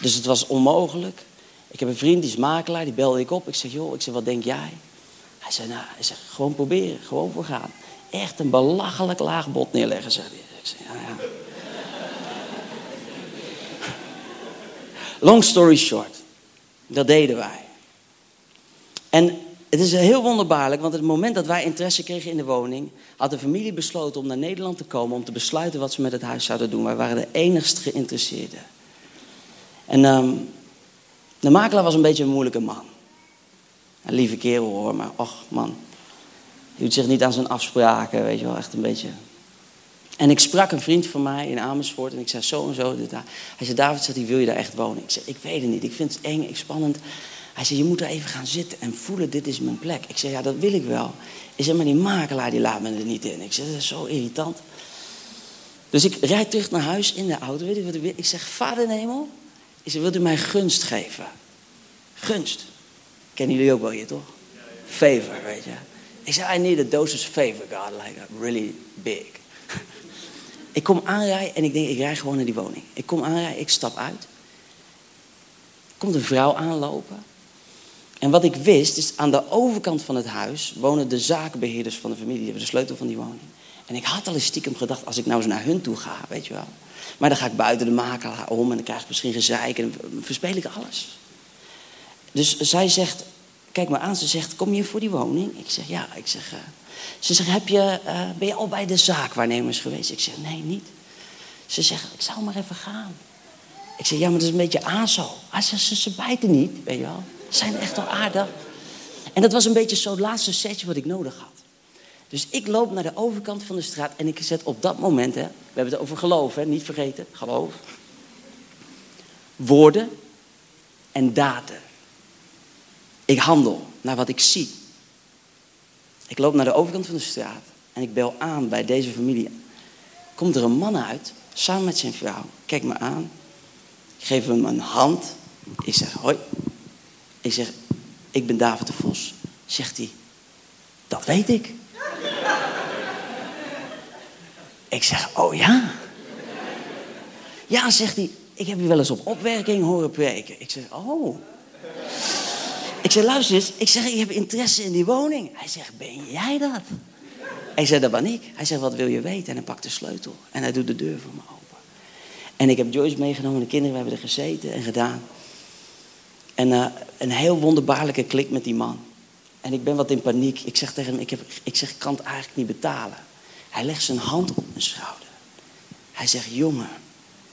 dus 0.00 0.14
het 0.14 0.24
was 0.24 0.46
onmogelijk. 0.46 1.24
Ik 1.68 1.80
heb 1.80 1.88
een 1.88 1.96
vriend, 1.96 2.22
die 2.22 2.30
is 2.30 2.36
makelaar, 2.36 2.84
die 2.84 2.92
belde 2.92 3.20
ik 3.20 3.30
op. 3.30 3.48
Ik 3.48 3.54
zeg, 3.54 3.72
joh, 3.72 3.94
ik 3.94 4.02
zeg, 4.02 4.14
wat 4.14 4.24
denk 4.24 4.44
jij? 4.44 4.72
Hij 5.38 5.52
zei, 5.52 5.68
nou, 5.68 5.80
hij 5.84 6.02
zegt, 6.02 6.20
gewoon 6.30 6.54
proberen, 6.54 6.98
gewoon 7.06 7.32
voor 7.32 7.44
gaan. 7.44 7.70
Echt 8.10 8.38
een 8.38 8.50
belachelijk 8.50 9.18
laag 9.18 9.48
bod 9.48 9.72
neerleggen, 9.72 10.10
zei 10.10 10.26
hij. 10.28 10.44
Ja, 10.86 11.00
ja. 11.08 11.24
Long 15.20 15.44
story 15.44 15.76
short, 15.76 16.22
dat 16.86 17.06
deden 17.06 17.36
wij. 17.36 17.64
En 19.10 19.38
het 19.68 19.80
is 19.80 19.92
heel 19.92 20.22
wonderbaarlijk, 20.22 20.80
want 20.80 20.92
het 20.92 21.02
moment 21.02 21.34
dat 21.34 21.46
wij 21.46 21.64
interesse 21.64 22.02
kregen 22.02 22.30
in 22.30 22.36
de 22.36 22.44
woning, 22.44 22.90
had 23.16 23.30
de 23.30 23.38
familie 23.38 23.72
besloten 23.72 24.20
om 24.20 24.26
naar 24.26 24.36
Nederland 24.36 24.76
te 24.76 24.84
komen 24.84 25.16
om 25.16 25.24
te 25.24 25.32
besluiten 25.32 25.80
wat 25.80 25.92
ze 25.92 26.00
met 26.00 26.12
het 26.12 26.22
huis 26.22 26.44
zouden 26.44 26.70
doen. 26.70 26.84
Wij 26.84 26.96
waren 26.96 27.16
de 27.16 27.28
enigst 27.32 27.78
geïnteresseerden. 27.78 28.62
En 29.86 30.04
um, 30.04 30.48
de 31.40 31.50
makelaar 31.50 31.84
was 31.84 31.94
een 31.94 32.02
beetje 32.02 32.22
een 32.22 32.28
moeilijke 32.28 32.60
man. 32.60 32.84
Een 34.04 34.14
lieve 34.14 34.36
kerel 34.36 34.66
hoor, 34.66 34.94
maar 34.94 35.10
och 35.16 35.34
man. 35.48 35.76
Doet 36.76 36.94
zich 36.94 37.06
niet 37.06 37.22
aan 37.22 37.32
zijn 37.32 37.48
afspraken, 37.48 38.24
weet 38.24 38.38
je 38.38 38.46
wel, 38.46 38.56
echt 38.56 38.72
een 38.72 38.80
beetje. 38.80 39.08
En 40.16 40.30
ik 40.30 40.38
sprak 40.38 40.72
een 40.72 40.80
vriend 40.80 41.06
van 41.06 41.22
mij 41.22 41.48
in 41.48 41.60
Amersfoort 41.60 42.12
en 42.12 42.18
ik 42.18 42.28
zei 42.28 42.42
zo 42.42 42.68
en 42.68 42.74
zo. 42.74 42.96
Hij 43.56 43.66
zei, 43.66 43.74
David, 43.74 44.02
zegt, 44.02 44.26
wil 44.26 44.38
je 44.38 44.46
daar 44.46 44.56
echt 44.56 44.74
wonen? 44.74 45.02
Ik 45.02 45.10
zei, 45.10 45.24
ik 45.26 45.36
weet 45.40 45.60
het 45.60 45.70
niet, 45.70 45.84
ik 45.84 45.92
vind 45.92 46.14
het 46.14 46.22
eng, 46.22 46.42
ik 46.42 46.56
spannend. 46.56 46.98
Hij 47.52 47.64
zei, 47.64 47.78
je 47.78 47.84
moet 47.84 48.00
er 48.00 48.06
even 48.06 48.28
gaan 48.28 48.46
zitten 48.46 48.80
en 48.80 48.94
voelen, 48.94 49.30
dit 49.30 49.46
is 49.46 49.60
mijn 49.60 49.78
plek. 49.78 50.04
Ik 50.06 50.18
zei, 50.18 50.32
ja, 50.32 50.42
dat 50.42 50.54
wil 50.58 50.72
ik 50.72 50.84
wel. 50.84 51.14
Ik 51.54 51.64
zei, 51.64 51.76
maar 51.76 51.86
die 51.86 51.94
makelaar 51.94 52.50
die 52.50 52.60
laat 52.60 52.80
me 52.80 52.88
er 52.88 53.04
niet 53.04 53.24
in. 53.24 53.40
Ik 53.40 53.52
zei, 53.52 53.68
dat 53.68 53.76
is 53.76 53.86
zo 53.86 54.04
irritant. 54.04 54.58
Dus 55.90 56.04
ik 56.04 56.16
rijd 56.20 56.50
terug 56.50 56.70
naar 56.70 56.80
huis 56.80 57.12
in 57.12 57.26
de 57.26 57.38
auto. 57.38 57.64
Ik 58.16 58.26
zeg, 58.26 58.48
vader 58.48 58.88
Hemel, 58.88 59.28
ik 59.82 59.92
wilt 59.92 60.16
u 60.16 60.18
mij 60.18 60.36
gunst 60.36 60.82
geven? 60.82 61.26
Gunst. 62.14 62.64
Kennen 63.34 63.56
jullie 63.56 63.72
ook 63.72 63.80
wel 63.80 63.90
hier, 63.90 64.06
toch? 64.06 64.24
Favor, 64.86 65.42
weet 65.44 65.64
je. 65.64 65.95
Ik 66.26 66.32
zei, 66.32 66.58
I 66.58 66.62
need 66.62 66.78
a 66.78 66.90
dose 66.90 67.14
of 67.14 67.20
favor, 67.20 67.64
God, 67.70 67.92
like 68.04 68.20
really 68.40 68.74
big. 68.94 69.26
ik 70.72 70.82
kom 70.82 71.00
aanrijden 71.04 71.54
en 71.54 71.64
ik 71.64 71.72
denk, 71.72 71.88
ik 71.88 71.98
rij 71.98 72.16
gewoon 72.16 72.36
naar 72.36 72.44
die 72.44 72.54
woning. 72.54 72.82
Ik 72.92 73.06
kom 73.06 73.24
aanrijden, 73.24 73.60
ik 73.60 73.68
stap 73.68 73.96
uit. 73.96 74.26
Komt 75.98 76.14
een 76.14 76.22
vrouw 76.22 76.54
aanlopen. 76.54 77.24
En 78.18 78.30
wat 78.30 78.44
ik 78.44 78.54
wist, 78.54 78.96
is 78.96 79.12
aan 79.16 79.30
de 79.30 79.50
overkant 79.50 80.02
van 80.02 80.16
het 80.16 80.26
huis 80.26 80.74
wonen 80.78 81.08
de 81.08 81.18
zakenbeheerders 81.18 81.96
van 81.96 82.10
de 82.10 82.16
familie. 82.16 82.36
Die 82.36 82.44
hebben 82.44 82.62
de 82.62 82.68
sleutel 82.68 82.96
van 82.96 83.06
die 83.06 83.16
woning. 83.16 83.40
En 83.86 83.94
ik 83.94 84.04
had 84.04 84.28
al 84.28 84.34
eens 84.34 84.44
stiekem 84.44 84.76
gedacht, 84.76 85.06
als 85.06 85.16
ik 85.16 85.26
nou 85.26 85.40
eens 85.40 85.50
naar 85.50 85.64
hun 85.64 85.80
toe 85.80 85.96
ga, 85.96 86.20
weet 86.28 86.46
je 86.46 86.54
wel. 86.54 86.68
Maar 87.18 87.28
dan 87.28 87.38
ga 87.38 87.46
ik 87.46 87.56
buiten 87.56 87.86
de 87.86 87.92
makelaar 87.92 88.48
om 88.48 88.70
en 88.70 88.76
dan 88.76 88.84
krijg 88.84 89.00
ik 89.00 89.08
misschien 89.08 89.32
gezeik 89.32 89.78
en 89.78 89.94
verspeel 90.20 90.56
ik 90.56 90.66
alles. 90.76 91.18
Dus 92.32 92.58
zij 92.58 92.88
zegt, 92.88 93.24
kijk 93.76 93.88
maar 93.88 94.00
aan, 94.00 94.16
ze 94.16 94.26
zegt, 94.26 94.56
kom 94.56 94.74
je 94.74 94.84
voor 94.84 95.00
die 95.00 95.10
woning? 95.10 95.58
Ik 95.58 95.70
zeg, 95.70 95.88
ja. 95.88 96.08
Ik 96.14 96.26
zeg, 96.26 96.52
uh, 96.52 96.58
ze 97.18 97.34
zegt, 97.34 97.48
heb 97.50 97.68
je, 97.68 98.00
uh, 98.04 98.30
ben 98.38 98.48
je 98.48 98.54
al 98.54 98.68
bij 98.68 98.86
de 98.86 98.96
zaakwaarnemers 98.96 99.80
geweest? 99.80 100.10
Ik 100.10 100.20
zeg, 100.20 100.34
nee, 100.36 100.62
niet. 100.62 100.84
Ze 101.66 101.82
zegt, 101.82 102.04
ik 102.14 102.20
zou 102.20 102.42
maar 102.42 102.56
even 102.56 102.76
gaan. 102.76 103.16
Ik 103.98 104.06
zeg, 104.06 104.18
ja, 104.18 104.24
maar 104.24 104.38
dat 104.38 104.42
is 104.42 104.48
een 104.48 104.56
beetje 104.56 104.84
azo. 104.84 105.28
Ah, 105.50 105.60
ze, 105.60 105.94
ze, 105.94 106.10
bijten 106.10 106.50
niet, 106.50 106.70
weet 106.84 106.96
je 106.96 107.02
wel. 107.02 107.22
Ze 107.48 107.58
zijn 107.58 107.76
echt 107.76 107.96
wel 107.96 108.06
aardig. 108.06 108.46
En 109.32 109.42
dat 109.42 109.52
was 109.52 109.64
een 109.64 109.72
beetje 109.72 109.96
zo 109.96 110.10
het 110.10 110.20
laatste 110.20 110.52
setje 110.52 110.86
wat 110.86 110.96
ik 110.96 111.04
nodig 111.04 111.36
had. 111.38 111.62
Dus 112.28 112.46
ik 112.50 112.66
loop 112.66 112.92
naar 112.92 113.02
de 113.02 113.16
overkant 113.16 113.62
van 113.62 113.76
de 113.76 113.82
straat 113.82 114.12
en 114.16 114.26
ik 114.26 114.38
zet 114.42 114.62
op 114.62 114.82
dat 114.82 114.98
moment, 114.98 115.34
hè, 115.34 115.42
we 115.42 115.72
hebben 115.72 115.92
het 115.92 116.02
over 116.02 116.16
geloof, 116.16 116.54
hè, 116.54 116.64
niet 116.64 116.82
vergeten, 116.82 117.26
geloof. 117.32 117.74
Woorden 119.56 120.10
en 121.12 121.32
daden. 121.32 121.84
Ik 123.26 123.38
handel 123.38 123.86
naar 124.00 124.16
wat 124.16 124.28
ik 124.28 124.40
zie. 124.40 124.68
Ik 126.28 126.38
loop 126.38 126.54
naar 126.54 126.64
de 126.64 126.74
overkant 126.74 127.06
van 127.06 127.14
de 127.14 127.20
straat 127.20 127.62
en 127.92 128.02
ik 128.02 128.14
bel 128.14 128.34
aan 128.38 128.68
bij 128.68 128.84
deze 128.84 129.10
familie. 129.10 129.50
Komt 130.34 130.56
er 130.56 130.64
een 130.64 130.78
man 130.78 130.96
uit, 130.96 131.32
samen 131.52 131.84
met 131.84 131.98
zijn 131.98 132.12
vrouw. 132.12 132.44
Kijk 132.66 132.82
me 132.82 132.98
aan. 132.98 133.30
Ik 134.18 134.24
geef 134.26 134.46
hem 134.46 134.64
een 134.64 134.80
hand. 134.80 135.24
Ik 135.84 135.94
zeg, 135.94 136.12
hoi. 136.12 136.36
Ik 137.40 137.52
zeg, 137.52 137.72
ik 138.30 138.46
ben 138.46 138.56
David 138.56 138.86
de 138.86 138.92
Vos. 138.92 139.34
Zegt 139.66 139.96
hij, 139.96 140.10
dat 141.08 141.24
weet 141.24 141.48
ik. 141.48 141.72
Ik 144.88 145.02
zeg, 145.02 145.38
oh 145.38 145.54
ja? 145.54 145.92
Ja, 147.66 147.90
zegt 147.90 148.16
hij, 148.16 148.30
ik 148.54 148.66
heb 148.66 148.80
je 148.80 148.86
wel 148.86 148.98
eens 148.98 149.10
op 149.10 149.26
opwerking 149.26 149.84
horen 149.84 150.10
preken. 150.10 150.60
Ik 150.60 150.70
zeg, 150.70 150.84
oh. 150.90 151.38
Zeg, 153.16 153.24
luister 153.24 153.54
eens. 153.54 153.72
Ik 153.76 153.88
zeg, 153.88 154.06
ik 154.06 154.18
heb 154.18 154.30
interesse 154.30 154.84
in 154.84 154.92
die 154.92 155.04
woning. 155.04 155.50
Hij 155.52 155.68
zegt, 155.68 155.98
ben 155.98 156.30
jij 156.30 156.58
dat? 156.58 156.80
Ik 157.74 157.86
zeg, 157.86 158.00
dat 158.00 158.10
ben 158.10 158.26
ik. 158.26 158.42
Hij 158.54 158.64
zegt, 158.64 158.80
wat 158.80 158.94
wil 158.94 159.06
je 159.06 159.20
weten? 159.20 159.48
En 159.48 159.54
hij 159.54 159.64
pakt 159.64 159.82
de 159.82 159.88
sleutel. 159.88 160.36
En 160.50 160.62
hij 160.62 160.72
doet 160.72 160.86
de 160.86 160.96
deur 160.96 161.18
voor 161.18 161.30
me 161.34 161.40
open. 161.40 161.76
En 162.56 162.70
ik 162.70 162.76
heb 162.76 162.92
Joyce 162.92 163.18
meegenomen. 163.18 163.60
De 163.60 163.66
kinderen, 163.66 163.96
hebben 163.96 164.14
er 164.14 164.20
gezeten 164.20 164.72
en 164.72 164.82
gedaan. 164.82 165.22
En 166.54 166.68
uh, 166.68 166.86
een 167.18 167.30
heel 167.30 167.58
wonderbaarlijke 167.58 168.24
klik 168.24 168.50
met 168.50 168.64
die 168.64 168.74
man. 168.74 168.98
En 169.60 169.72
ik 169.72 169.84
ben 169.84 169.96
wat 169.96 170.10
in 170.10 170.20
paniek. 170.20 170.60
Ik 170.60 170.76
zeg 170.76 170.92
tegen 170.92 171.12
hem, 171.12 171.20
ik, 171.20 171.30
heb, 171.30 171.40
ik 171.62 171.76
zeg, 171.76 171.90
ik 171.90 171.98
kan 171.98 172.14
het 172.14 172.22
eigenlijk 172.22 172.56
niet 172.56 172.66
betalen. 172.66 173.18
Hij 173.70 173.84
legt 173.84 174.02
zijn 174.02 174.18
hand 174.18 174.50
op 174.54 174.64
mijn 174.68 174.82
schouder. 174.82 175.28
Hij 176.12 176.26
zegt, 176.26 176.46
jongen. 176.50 176.88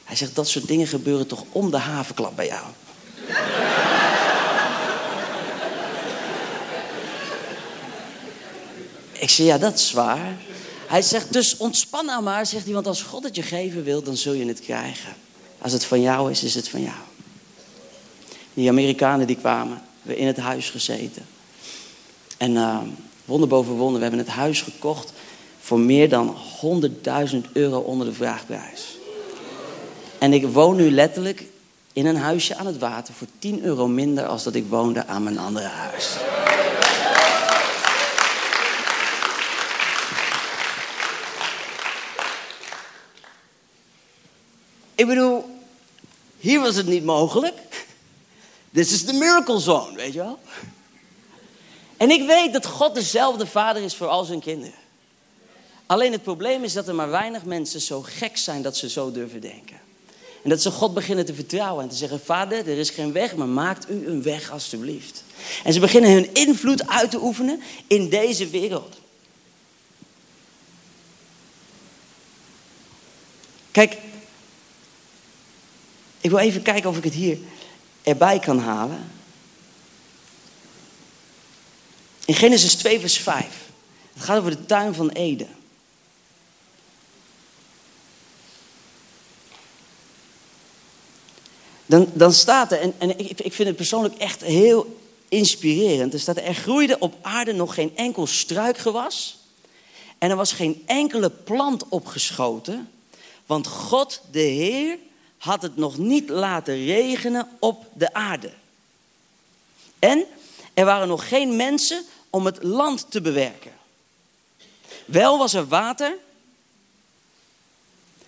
Hij 0.04 0.16
zegt, 0.16 0.36
dat 0.36 0.48
soort 0.48 0.68
dingen 0.68 0.88
gebeuren 0.88 1.28
toch 1.28 1.44
om 1.52 1.72
de 1.72 1.78
havenklap 1.78 2.36
bij 2.36 2.48
jou. 2.48 2.66
Ik 9.24 9.30
zeg, 9.30 9.46
ja, 9.46 9.58
dat 9.58 9.74
is 9.74 9.92
waar. 9.92 10.38
Hij 10.88 11.02
zegt, 11.02 11.34
dus 11.34 11.58
ontspan 11.58 12.06
nou 12.06 12.24
maar, 12.24 12.46
zegt 12.46 12.66
hij, 12.66 12.74
want 12.74 12.88
als 12.88 13.02
God 13.02 13.24
het 13.24 13.36
je 13.36 13.42
geven 13.42 13.84
wil, 13.84 14.04
dan 14.04 14.18
zul 14.18 14.34
je 14.34 14.46
het 14.46 14.60
krijgen. 14.60 15.14
Als 15.58 15.72
het 15.72 15.86
van 15.86 16.02
jou 16.02 16.32
is, 16.32 16.44
is 16.44 16.56
het 16.56 16.70
van 16.70 16.82
jou. 16.82 16.96
Die 18.54 18.70
Amerikanen 18.70 19.28
die 19.28 19.36
kwamen, 19.36 19.82
we 20.02 20.18
in 20.18 20.28
het 20.28 20.38
huis 20.38 20.70
gezeten. 20.70 21.26
En 22.38 22.52
uh, 22.52 22.78
wonder 23.26 23.48
boven 23.48 23.74
wonder, 23.74 23.96
we 23.96 24.02
hebben 24.02 24.26
het 24.26 24.36
huis 24.36 24.62
gekocht 24.62 25.14
voor 25.60 25.80
meer 25.80 26.10
dan 26.10 26.36
100.000 27.34 27.52
euro 27.54 27.80
onder 27.80 28.08
de 28.08 28.14
vraagprijs. 28.14 28.98
En 30.18 30.34
ik 30.34 30.48
woon 30.48 30.76
nu 30.76 30.92
letterlijk 30.92 31.44
in 31.94 32.06
een 32.06 32.18
huisje 32.18 32.56
aan 32.56 32.66
het 32.66 32.78
water 32.78 33.14
voor 33.14 33.28
10 33.40 33.64
euro 33.64 33.88
minder 33.88 34.26
als 34.26 34.44
dat 34.44 34.56
ik 34.56 34.66
woonde 34.70 35.06
aan 35.06 35.24
mijn 35.24 35.38
andere 35.38 35.68
huis. 35.68 36.18
Ik 44.96 45.08
bedoel, 45.08 45.46
hier 46.38 46.60
was 46.60 46.76
het 46.76 46.88
niet 46.88 47.04
mogelijk. 47.04 47.58
Dit 48.70 48.90
is 48.90 49.06
de 49.06 49.14
miracle 49.14 49.60
zone, 49.60 49.96
weet 49.96 50.14
je 50.14 50.20
wel? 50.20 50.40
En 51.98 52.10
ik 52.10 52.28
weet 52.28 52.54
dat 52.54 52.66
God 52.66 52.96
dezelfde 52.96 53.48
vader 53.48 53.84
is 53.84 53.96
voor 53.96 54.08
al 54.08 54.24
zijn 54.24 54.40
kinderen. 54.40 54.82
Alleen 55.86 56.12
het 56.12 56.24
probleem 56.24 56.64
is 56.64 56.74
dat 56.74 56.88
er 56.88 56.96
maar 56.96 57.10
weinig 57.10 57.44
mensen 57.46 57.82
zo 57.82 58.02
gek 58.02 58.38
zijn 58.38 58.62
dat 58.62 58.78
ze 58.78 58.90
zo 58.90 59.12
durven 59.12 59.42
denken. 59.42 59.82
En 60.44 60.50
dat 60.50 60.62
ze 60.62 60.72
God 60.72 60.94
beginnen 60.94 61.26
te 61.26 61.34
vertrouwen 61.34 61.84
en 61.84 61.90
te 61.90 61.96
zeggen: 61.96 62.20
Vader, 62.20 62.58
er 62.58 62.78
is 62.78 62.90
geen 62.90 63.12
weg, 63.12 63.36
maar 63.36 63.48
maakt 63.48 63.90
u 63.90 64.08
een 64.08 64.24
weg 64.24 64.52
alstublieft. 64.52 65.24
En 65.64 65.74
ze 65.74 65.80
beginnen 65.80 66.12
hun 66.12 66.34
invloed 66.34 66.88
uit 66.88 67.12
te 67.12 67.22
oefenen 67.22 67.62
in 67.88 68.10
deze 68.10 68.48
wereld. 68.48 68.96
Kijk, 73.72 73.98
ik 76.24 76.30
wil 76.30 76.40
even 76.40 76.62
kijken 76.62 76.90
of 76.90 76.98
ik 76.98 77.04
het 77.04 77.14
hier 77.14 77.38
erbij 78.04 78.40
kan 78.40 78.60
halen. 78.60 79.12
In 82.26 82.36
Genesis 82.36 82.76
2, 82.76 83.00
vers 83.00 83.18
5. 83.18 83.46
Het 84.14 84.24
gaat 84.24 84.38
over 84.38 84.52
de 84.52 84.66
tuin 84.66 84.94
van 84.94 85.10
Eden. 85.10 85.48
Dan, 91.86 92.12
dan 92.14 92.34
staat 92.34 92.72
er, 92.72 92.80
en, 92.80 92.94
en 92.98 93.20
ik, 93.20 93.40
ik 93.40 93.54
vind 93.54 93.68
het 93.68 93.78
persoonlijk 93.78 94.16
echt 94.16 94.42
heel 94.42 95.00
inspirerend. 95.30 96.14
Er 96.14 96.20
staat 96.20 96.38
er, 96.38 96.44
er 96.44 96.56
groeide 96.56 97.00
op 97.00 97.16
aarde 97.22 97.54
nog 97.54 97.74
geen 97.74 97.96
enkel 97.96 98.28
struikgewas. 98.28 99.38
En 100.18 100.30
er 100.30 100.36
was 100.36 100.52
geen 100.52 100.84
enkele 100.86 101.30
plant 101.30 101.90
opgeschoten. 101.90 102.92
Want 103.46 103.68
God, 103.68 104.22
de 104.32 104.40
Heer, 104.40 104.98
had 105.44 105.62
het 105.62 105.78
nog 105.78 105.98
niet 105.98 106.30
laten 106.30 106.86
regenen 106.86 107.50
op 107.60 107.86
de 107.94 108.14
aarde. 108.14 108.52
En 110.00 110.26
er 110.74 110.86
waren 110.86 111.08
nog 111.08 111.28
geen 111.28 111.56
mensen 111.56 112.04
om 112.30 112.46
het 112.46 112.64
land 112.64 113.06
te 113.12 113.22
bewerken. 113.22 113.72
Wel 115.06 115.38
was 115.38 115.54
er 115.54 115.68
water 115.68 116.16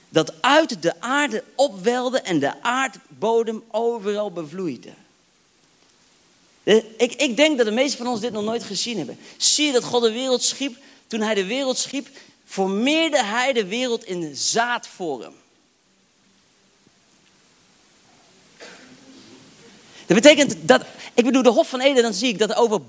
dat 0.09 0.41
uit 0.41 0.81
de 0.81 1.01
aarde 1.01 1.43
opwelde 1.55 2.21
en 2.21 2.39
de 2.39 2.61
aardbodem 2.61 3.63
overal 3.71 4.31
bevloeide. 4.31 4.93
Ik, 6.97 7.13
ik 7.13 7.35
denk 7.35 7.57
dat 7.57 7.65
de 7.65 7.71
meesten 7.71 7.97
van 7.97 8.07
ons 8.07 8.21
dit 8.21 8.31
nog 8.31 8.43
nooit 8.43 8.63
gezien 8.63 8.97
hebben. 8.97 9.19
Zie 9.37 9.65
je 9.65 9.71
dat 9.71 9.83
God 9.83 10.01
de 10.01 10.11
wereld 10.11 10.43
schiep? 10.43 10.77
Toen 11.07 11.21
hij 11.21 11.33
de 11.33 11.45
wereld 11.45 11.77
schiep, 11.77 12.07
formeerde 12.45 13.23
hij 13.23 13.53
de 13.53 13.65
wereld 13.65 14.05
in 14.05 14.35
zaadvorm. 14.35 15.33
Dat 20.05 20.21
betekent 20.21 20.55
dat, 20.61 20.81
ik 21.13 21.25
bedoel, 21.25 21.43
de 21.43 21.49
Hof 21.49 21.69
van 21.69 21.81
Eden, 21.81 22.03
dan 22.03 22.13
zie 22.13 22.29
ik 22.29 22.39
dat 22.39 22.55
over 22.55 22.81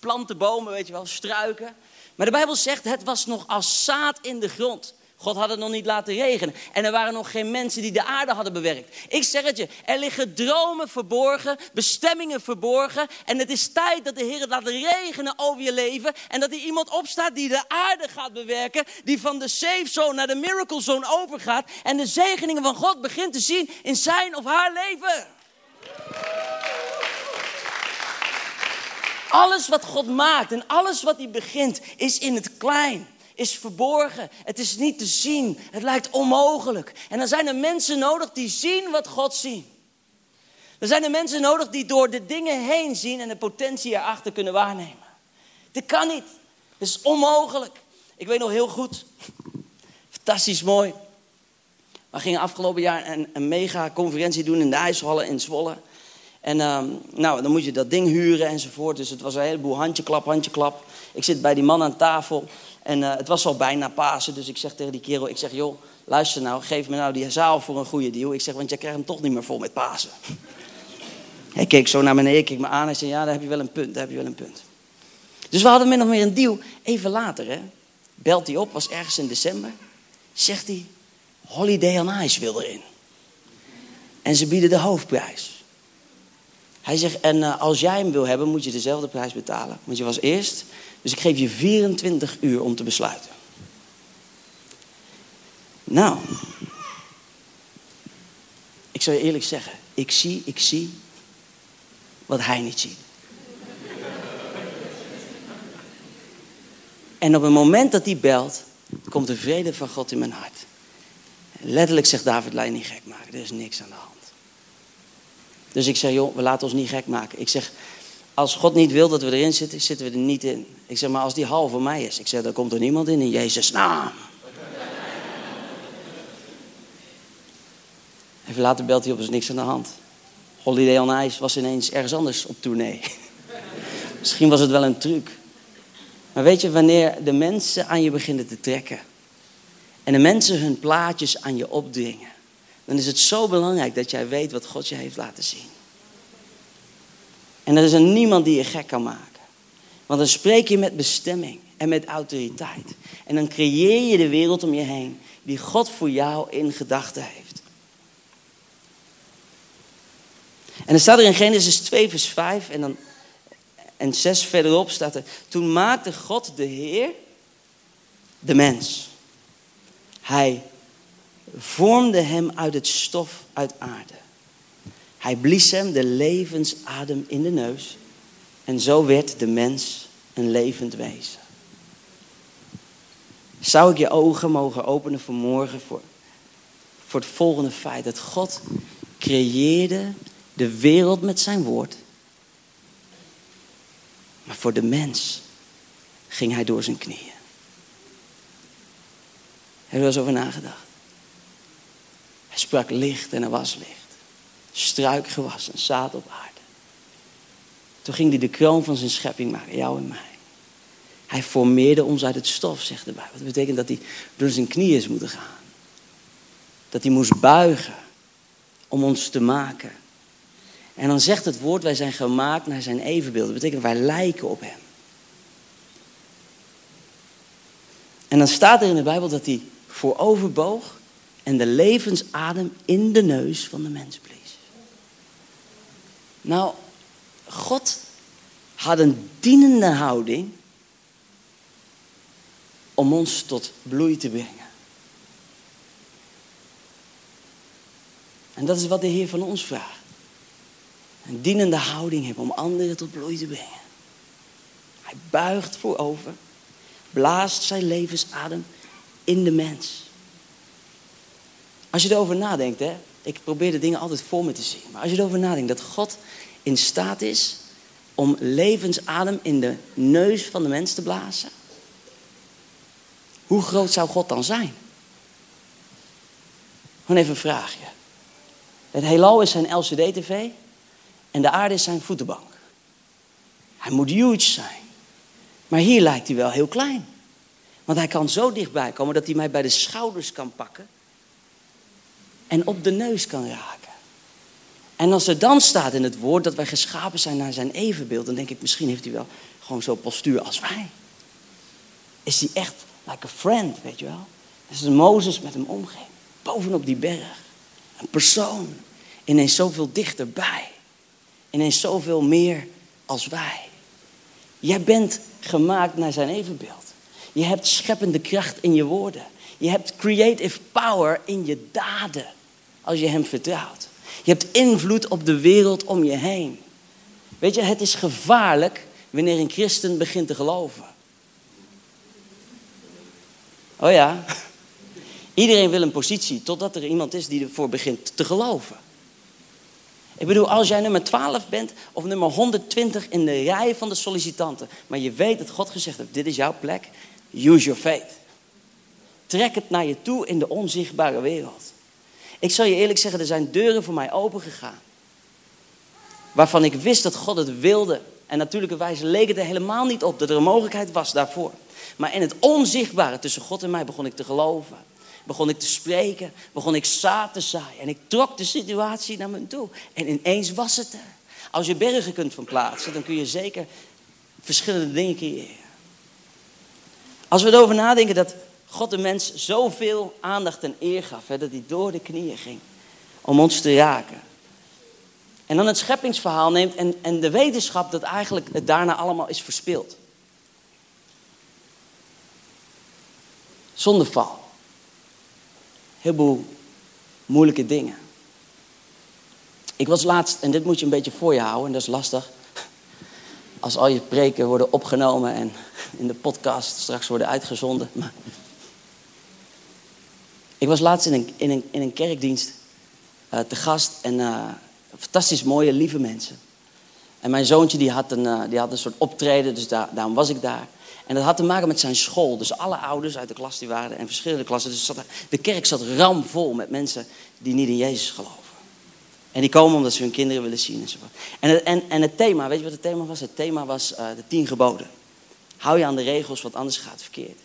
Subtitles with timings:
[0.00, 1.76] planten, bomen, weet je wel, struiken.
[2.14, 4.94] Maar de Bijbel zegt, het was nog als zaad in de grond.
[5.16, 6.54] God had het nog niet laten regenen.
[6.72, 8.96] En er waren nog geen mensen die de aarde hadden bewerkt.
[9.08, 13.06] Ik zeg het je, er liggen dromen verborgen, bestemmingen verborgen.
[13.24, 16.12] En het is tijd dat de Heer het laat regenen over je leven.
[16.28, 18.84] En dat er iemand opstaat die de aarde gaat bewerken.
[19.04, 21.70] Die van de safe zone naar de miracle zone overgaat.
[21.82, 25.26] En de zegeningen van God begint te zien in zijn of haar leven.
[29.34, 34.30] Alles wat God maakt en alles wat hij begint is in het klein is verborgen.
[34.44, 35.58] Het is niet te zien.
[35.70, 36.92] Het lijkt onmogelijk.
[37.08, 39.66] En dan zijn er mensen nodig die zien wat God ziet.
[40.78, 44.32] Er zijn er mensen nodig die door de dingen heen zien en de potentie erachter
[44.32, 45.06] kunnen waarnemen.
[45.72, 46.24] Dit kan niet.
[46.78, 47.80] Het is onmogelijk.
[48.16, 49.04] Ik weet nog heel goed.
[50.10, 50.94] Fantastisch mooi.
[52.10, 55.76] We gingen afgelopen jaar een, een mega conferentie doen in de IJshallen in Zwolle.
[56.44, 58.96] En ehm, nou, dan moet je dat ding huren enzovoort.
[58.96, 60.84] Dus het was een heleboel handjeklap, handjeklap.
[61.12, 62.44] Ik zit bij die man aan tafel.
[62.82, 64.34] En uh, het was al bijna Pasen.
[64.34, 67.30] Dus ik zeg tegen die kerel, ik zeg, joh, luister nou, geef me nou die
[67.30, 68.34] zaal voor een goede deal.
[68.34, 70.10] Ik zeg, want jij krijgt hem toch niet meer vol met Pasen.
[71.54, 73.60] Hij keek zo naar beneden, keek me aan en zei, ja, daar heb je wel
[73.60, 74.62] een punt, daar heb je wel een punt.
[75.48, 76.58] Dus we hadden min of meer een deal.
[76.82, 77.60] Even later, hè,
[78.14, 79.70] belt hij op, was ergens in december.
[80.32, 80.86] Zegt hij,
[81.46, 82.80] Holiday on Ice wil erin.
[84.22, 85.53] En ze bieden de hoofdprijs.
[86.84, 89.78] Hij zegt, en uh, als jij hem wil hebben, moet je dezelfde prijs betalen.
[89.84, 90.64] Want je was eerst.
[91.02, 93.30] Dus ik geef je 24 uur om te besluiten.
[95.84, 96.18] Nou,
[98.92, 100.90] ik zou je eerlijk zeggen, ik zie, ik zie
[102.26, 102.98] wat hij niet ziet.
[107.18, 108.62] En op het moment dat hij belt,
[109.08, 110.66] komt de vrede van God in mijn hart.
[111.60, 114.13] Letterlijk zegt David, laat je niet gek maken, er is niks aan de hand.
[115.74, 117.40] Dus ik zeg, joh, we laten ons niet gek maken.
[117.40, 117.72] Ik zeg,
[118.34, 120.66] als God niet wil dat we erin zitten, zitten we er niet in.
[120.86, 122.18] Ik zeg, maar als die hal voor mij is.
[122.18, 124.12] Ik zeg, dan komt er niemand in in Jezus' naam.
[128.48, 129.88] Even later belt hij op, er is niks aan de hand.
[130.62, 133.00] Holiday on Ice was ineens ergens anders op tournee.
[134.20, 135.30] Misschien was het wel een truc.
[136.32, 139.00] Maar weet je, wanneer de mensen aan je beginnen te trekken...
[140.04, 142.28] en de mensen hun plaatjes aan je opdringen
[142.84, 145.68] dan is het zo belangrijk dat jij weet wat God je heeft laten zien.
[147.64, 149.42] En er is er niemand die je gek kan maken.
[150.06, 152.94] Want dan spreek je met bestemming en met autoriteit.
[153.26, 157.22] En dan creëer je de wereld om je heen die God voor jou in gedachten
[157.22, 157.62] heeft.
[160.76, 162.96] En dan staat er in Genesis 2, vers 5 en, dan,
[163.96, 167.10] en 6 verderop staat er: Toen maakte God de Heer
[168.38, 169.08] de mens.
[170.20, 170.62] Hij
[171.58, 174.14] vormde hem uit het stof uit aarde.
[175.18, 177.96] Hij blies hem de levensadem in de neus.
[178.64, 181.40] En zo werd de mens een levend wezen.
[183.60, 186.00] Zou ik je ogen mogen openen vanmorgen voor,
[187.06, 188.04] voor het volgende feit.
[188.04, 188.60] Dat God
[189.18, 190.12] creëerde
[190.54, 191.96] de wereld met zijn woord.
[194.44, 195.40] Maar voor de mens
[196.28, 197.32] ging hij door zijn knieën.
[199.86, 200.93] Heb je er eens over nagedacht?
[202.54, 203.90] Hij sprak licht en er was licht.
[204.72, 206.60] Struikgewas en zaad op aarde.
[208.02, 210.38] Toen ging hij de kroon van zijn schepping maken, jou en mij.
[211.26, 213.32] Hij formeerde ons uit het stof, zegt de Bijbel.
[213.36, 213.98] Dat betekent dat hij
[214.36, 215.56] door zijn knieën is moeten gaan.
[216.88, 217.94] Dat hij moest buigen
[218.88, 219.92] om ons te maken.
[220.94, 223.44] En dan zegt het woord, wij zijn gemaakt naar zijn evenbeeld.
[223.44, 224.78] Dat betekent wij lijken op hem.
[228.28, 231.02] En dan staat er in de Bijbel dat hij vooroverboog
[231.44, 234.58] en de levensadem in de neus van de mens blies.
[236.40, 236.74] Nou,
[237.48, 238.00] God
[238.74, 240.52] had een dienende houding
[242.94, 244.68] om ons tot bloei te brengen.
[248.54, 250.02] En dat is wat de Heer van ons vraagt.
[251.26, 253.82] Een dienende houding hebben om anderen tot bloei te brengen.
[255.02, 256.34] Hij buigt voorover,
[257.10, 258.66] blaast zijn levensadem
[259.24, 260.03] in de mens.
[261.94, 264.80] Als je erover nadenkt, hè, ik probeer de dingen altijd voor me te zien.
[264.92, 266.18] Maar als je erover nadenkt dat God
[266.62, 267.56] in staat is
[268.14, 271.48] om levensadem in de neus van de mens te blazen.
[273.46, 274.74] Hoe groot zou God dan zijn?
[277.04, 277.86] Gewoon even een vraagje.
[278.90, 280.48] Het heelal is zijn LCD-tv
[281.30, 282.52] en de aarde is zijn voetenbank.
[283.78, 284.82] Hij moet huge zijn.
[285.68, 287.06] Maar hier lijkt hij wel heel klein.
[287.84, 290.88] Want hij kan zo dichtbij komen dat hij mij bij de schouders kan pakken
[292.46, 293.92] en op de neus kan raken.
[294.96, 298.26] En als er dan staat in het woord dat wij geschapen zijn naar zijn evenbeeld,
[298.26, 299.26] dan denk ik misschien heeft hij wel
[299.60, 300.86] gewoon zo'n postuur als wij.
[302.22, 302.74] Is hij echt
[303.04, 304.26] like a friend, weet je wel?
[304.68, 306.04] Dat is Mozes met hem omging.
[306.42, 307.42] Bovenop die berg.
[308.00, 308.74] Een persoon.
[309.24, 310.70] Ineens zoveel dichterbij.
[311.50, 312.66] Ineens zoveel meer
[313.06, 313.60] als wij.
[314.58, 316.84] Jij bent gemaakt naar zijn evenbeeld.
[317.32, 319.26] Je hebt scheppende kracht in je woorden.
[319.64, 322.26] Je hebt creative power in je daden.
[322.80, 323.88] Als je hem vertrouwt.
[324.24, 326.58] Je hebt invloed op de wereld om je heen.
[327.38, 330.84] Weet je, het is gevaarlijk wanneer een christen begint te geloven.
[333.76, 334.24] Oh ja.
[335.34, 338.76] Iedereen wil een positie totdat er iemand is die ervoor begint te geloven.
[340.18, 343.94] Ik bedoel, als jij nummer 12 bent of nummer 120 in de rij van de
[343.94, 346.88] sollicitanten, maar je weet dat God gezegd heeft: dit is jouw plek,
[347.30, 348.22] use your faith.
[349.26, 351.72] Trek het naar je toe in de onzichtbare wereld.
[352.38, 354.80] Ik zal je eerlijk zeggen, er zijn deuren voor mij opengegaan.
[356.32, 358.00] Waarvan ik wist dat God het wilde.
[358.26, 361.52] En natuurlijkerwijs leek het er helemaal niet op dat er een mogelijkheid was daarvoor.
[361.96, 364.76] Maar in het onzichtbare tussen God en mij begon ik te geloven.
[365.24, 367.80] Begon ik te spreken, begon ik zaad te zaaien.
[367.80, 369.68] En ik trok de situatie naar me toe.
[369.92, 371.12] En ineens was het er.
[371.50, 373.66] Als je bergen kunt verplaatsen, dan kun je zeker
[374.40, 375.56] verschillende dingen creëren.
[377.28, 378.34] Als we erover nadenken dat
[378.74, 382.58] God de mens zoveel aandacht en eer gaf, hè, dat hij door de knieën ging
[383.20, 384.20] om ons te raken.
[385.46, 389.42] En dan het scheppingsverhaal neemt en, en de wetenschap dat eigenlijk het daarna allemaal is
[389.42, 389.96] verspild.
[393.74, 394.38] Zondeval.
[396.00, 396.44] Heel veel
[397.26, 397.96] moeilijke dingen.
[399.76, 401.88] Ik was laatst, en dit moet je een beetje voor je houden, en dat is
[401.88, 402.30] lastig.
[403.60, 405.52] Als al je preken worden opgenomen en
[405.96, 407.90] in de podcast straks worden uitgezonden.
[407.92, 408.12] Maar
[410.64, 412.52] ik was laatst in een, in een, in een kerkdienst
[413.34, 414.44] uh, te gast en uh,
[414.98, 416.38] fantastisch mooie, lieve mensen.
[417.20, 420.14] En mijn zoontje die had een, uh, die had een soort optreden, dus daar, daarom
[420.14, 420.68] was ik daar.
[421.06, 422.36] En dat had te maken met zijn school.
[422.36, 424.70] Dus alle ouders uit de klas die waren en verschillende klassen.
[424.70, 424.90] Dus
[425.28, 427.06] de kerk zat ramvol met mensen
[427.38, 428.38] die niet in Jezus geloven.
[429.32, 430.88] En die komen omdat ze hun kinderen willen zien.
[431.40, 433.20] En, en, en het thema, weet je wat het thema was?
[433.20, 434.90] Het thema was de tien geboden.
[435.56, 437.38] Hou je aan de regels, want anders gaat het verkeerd.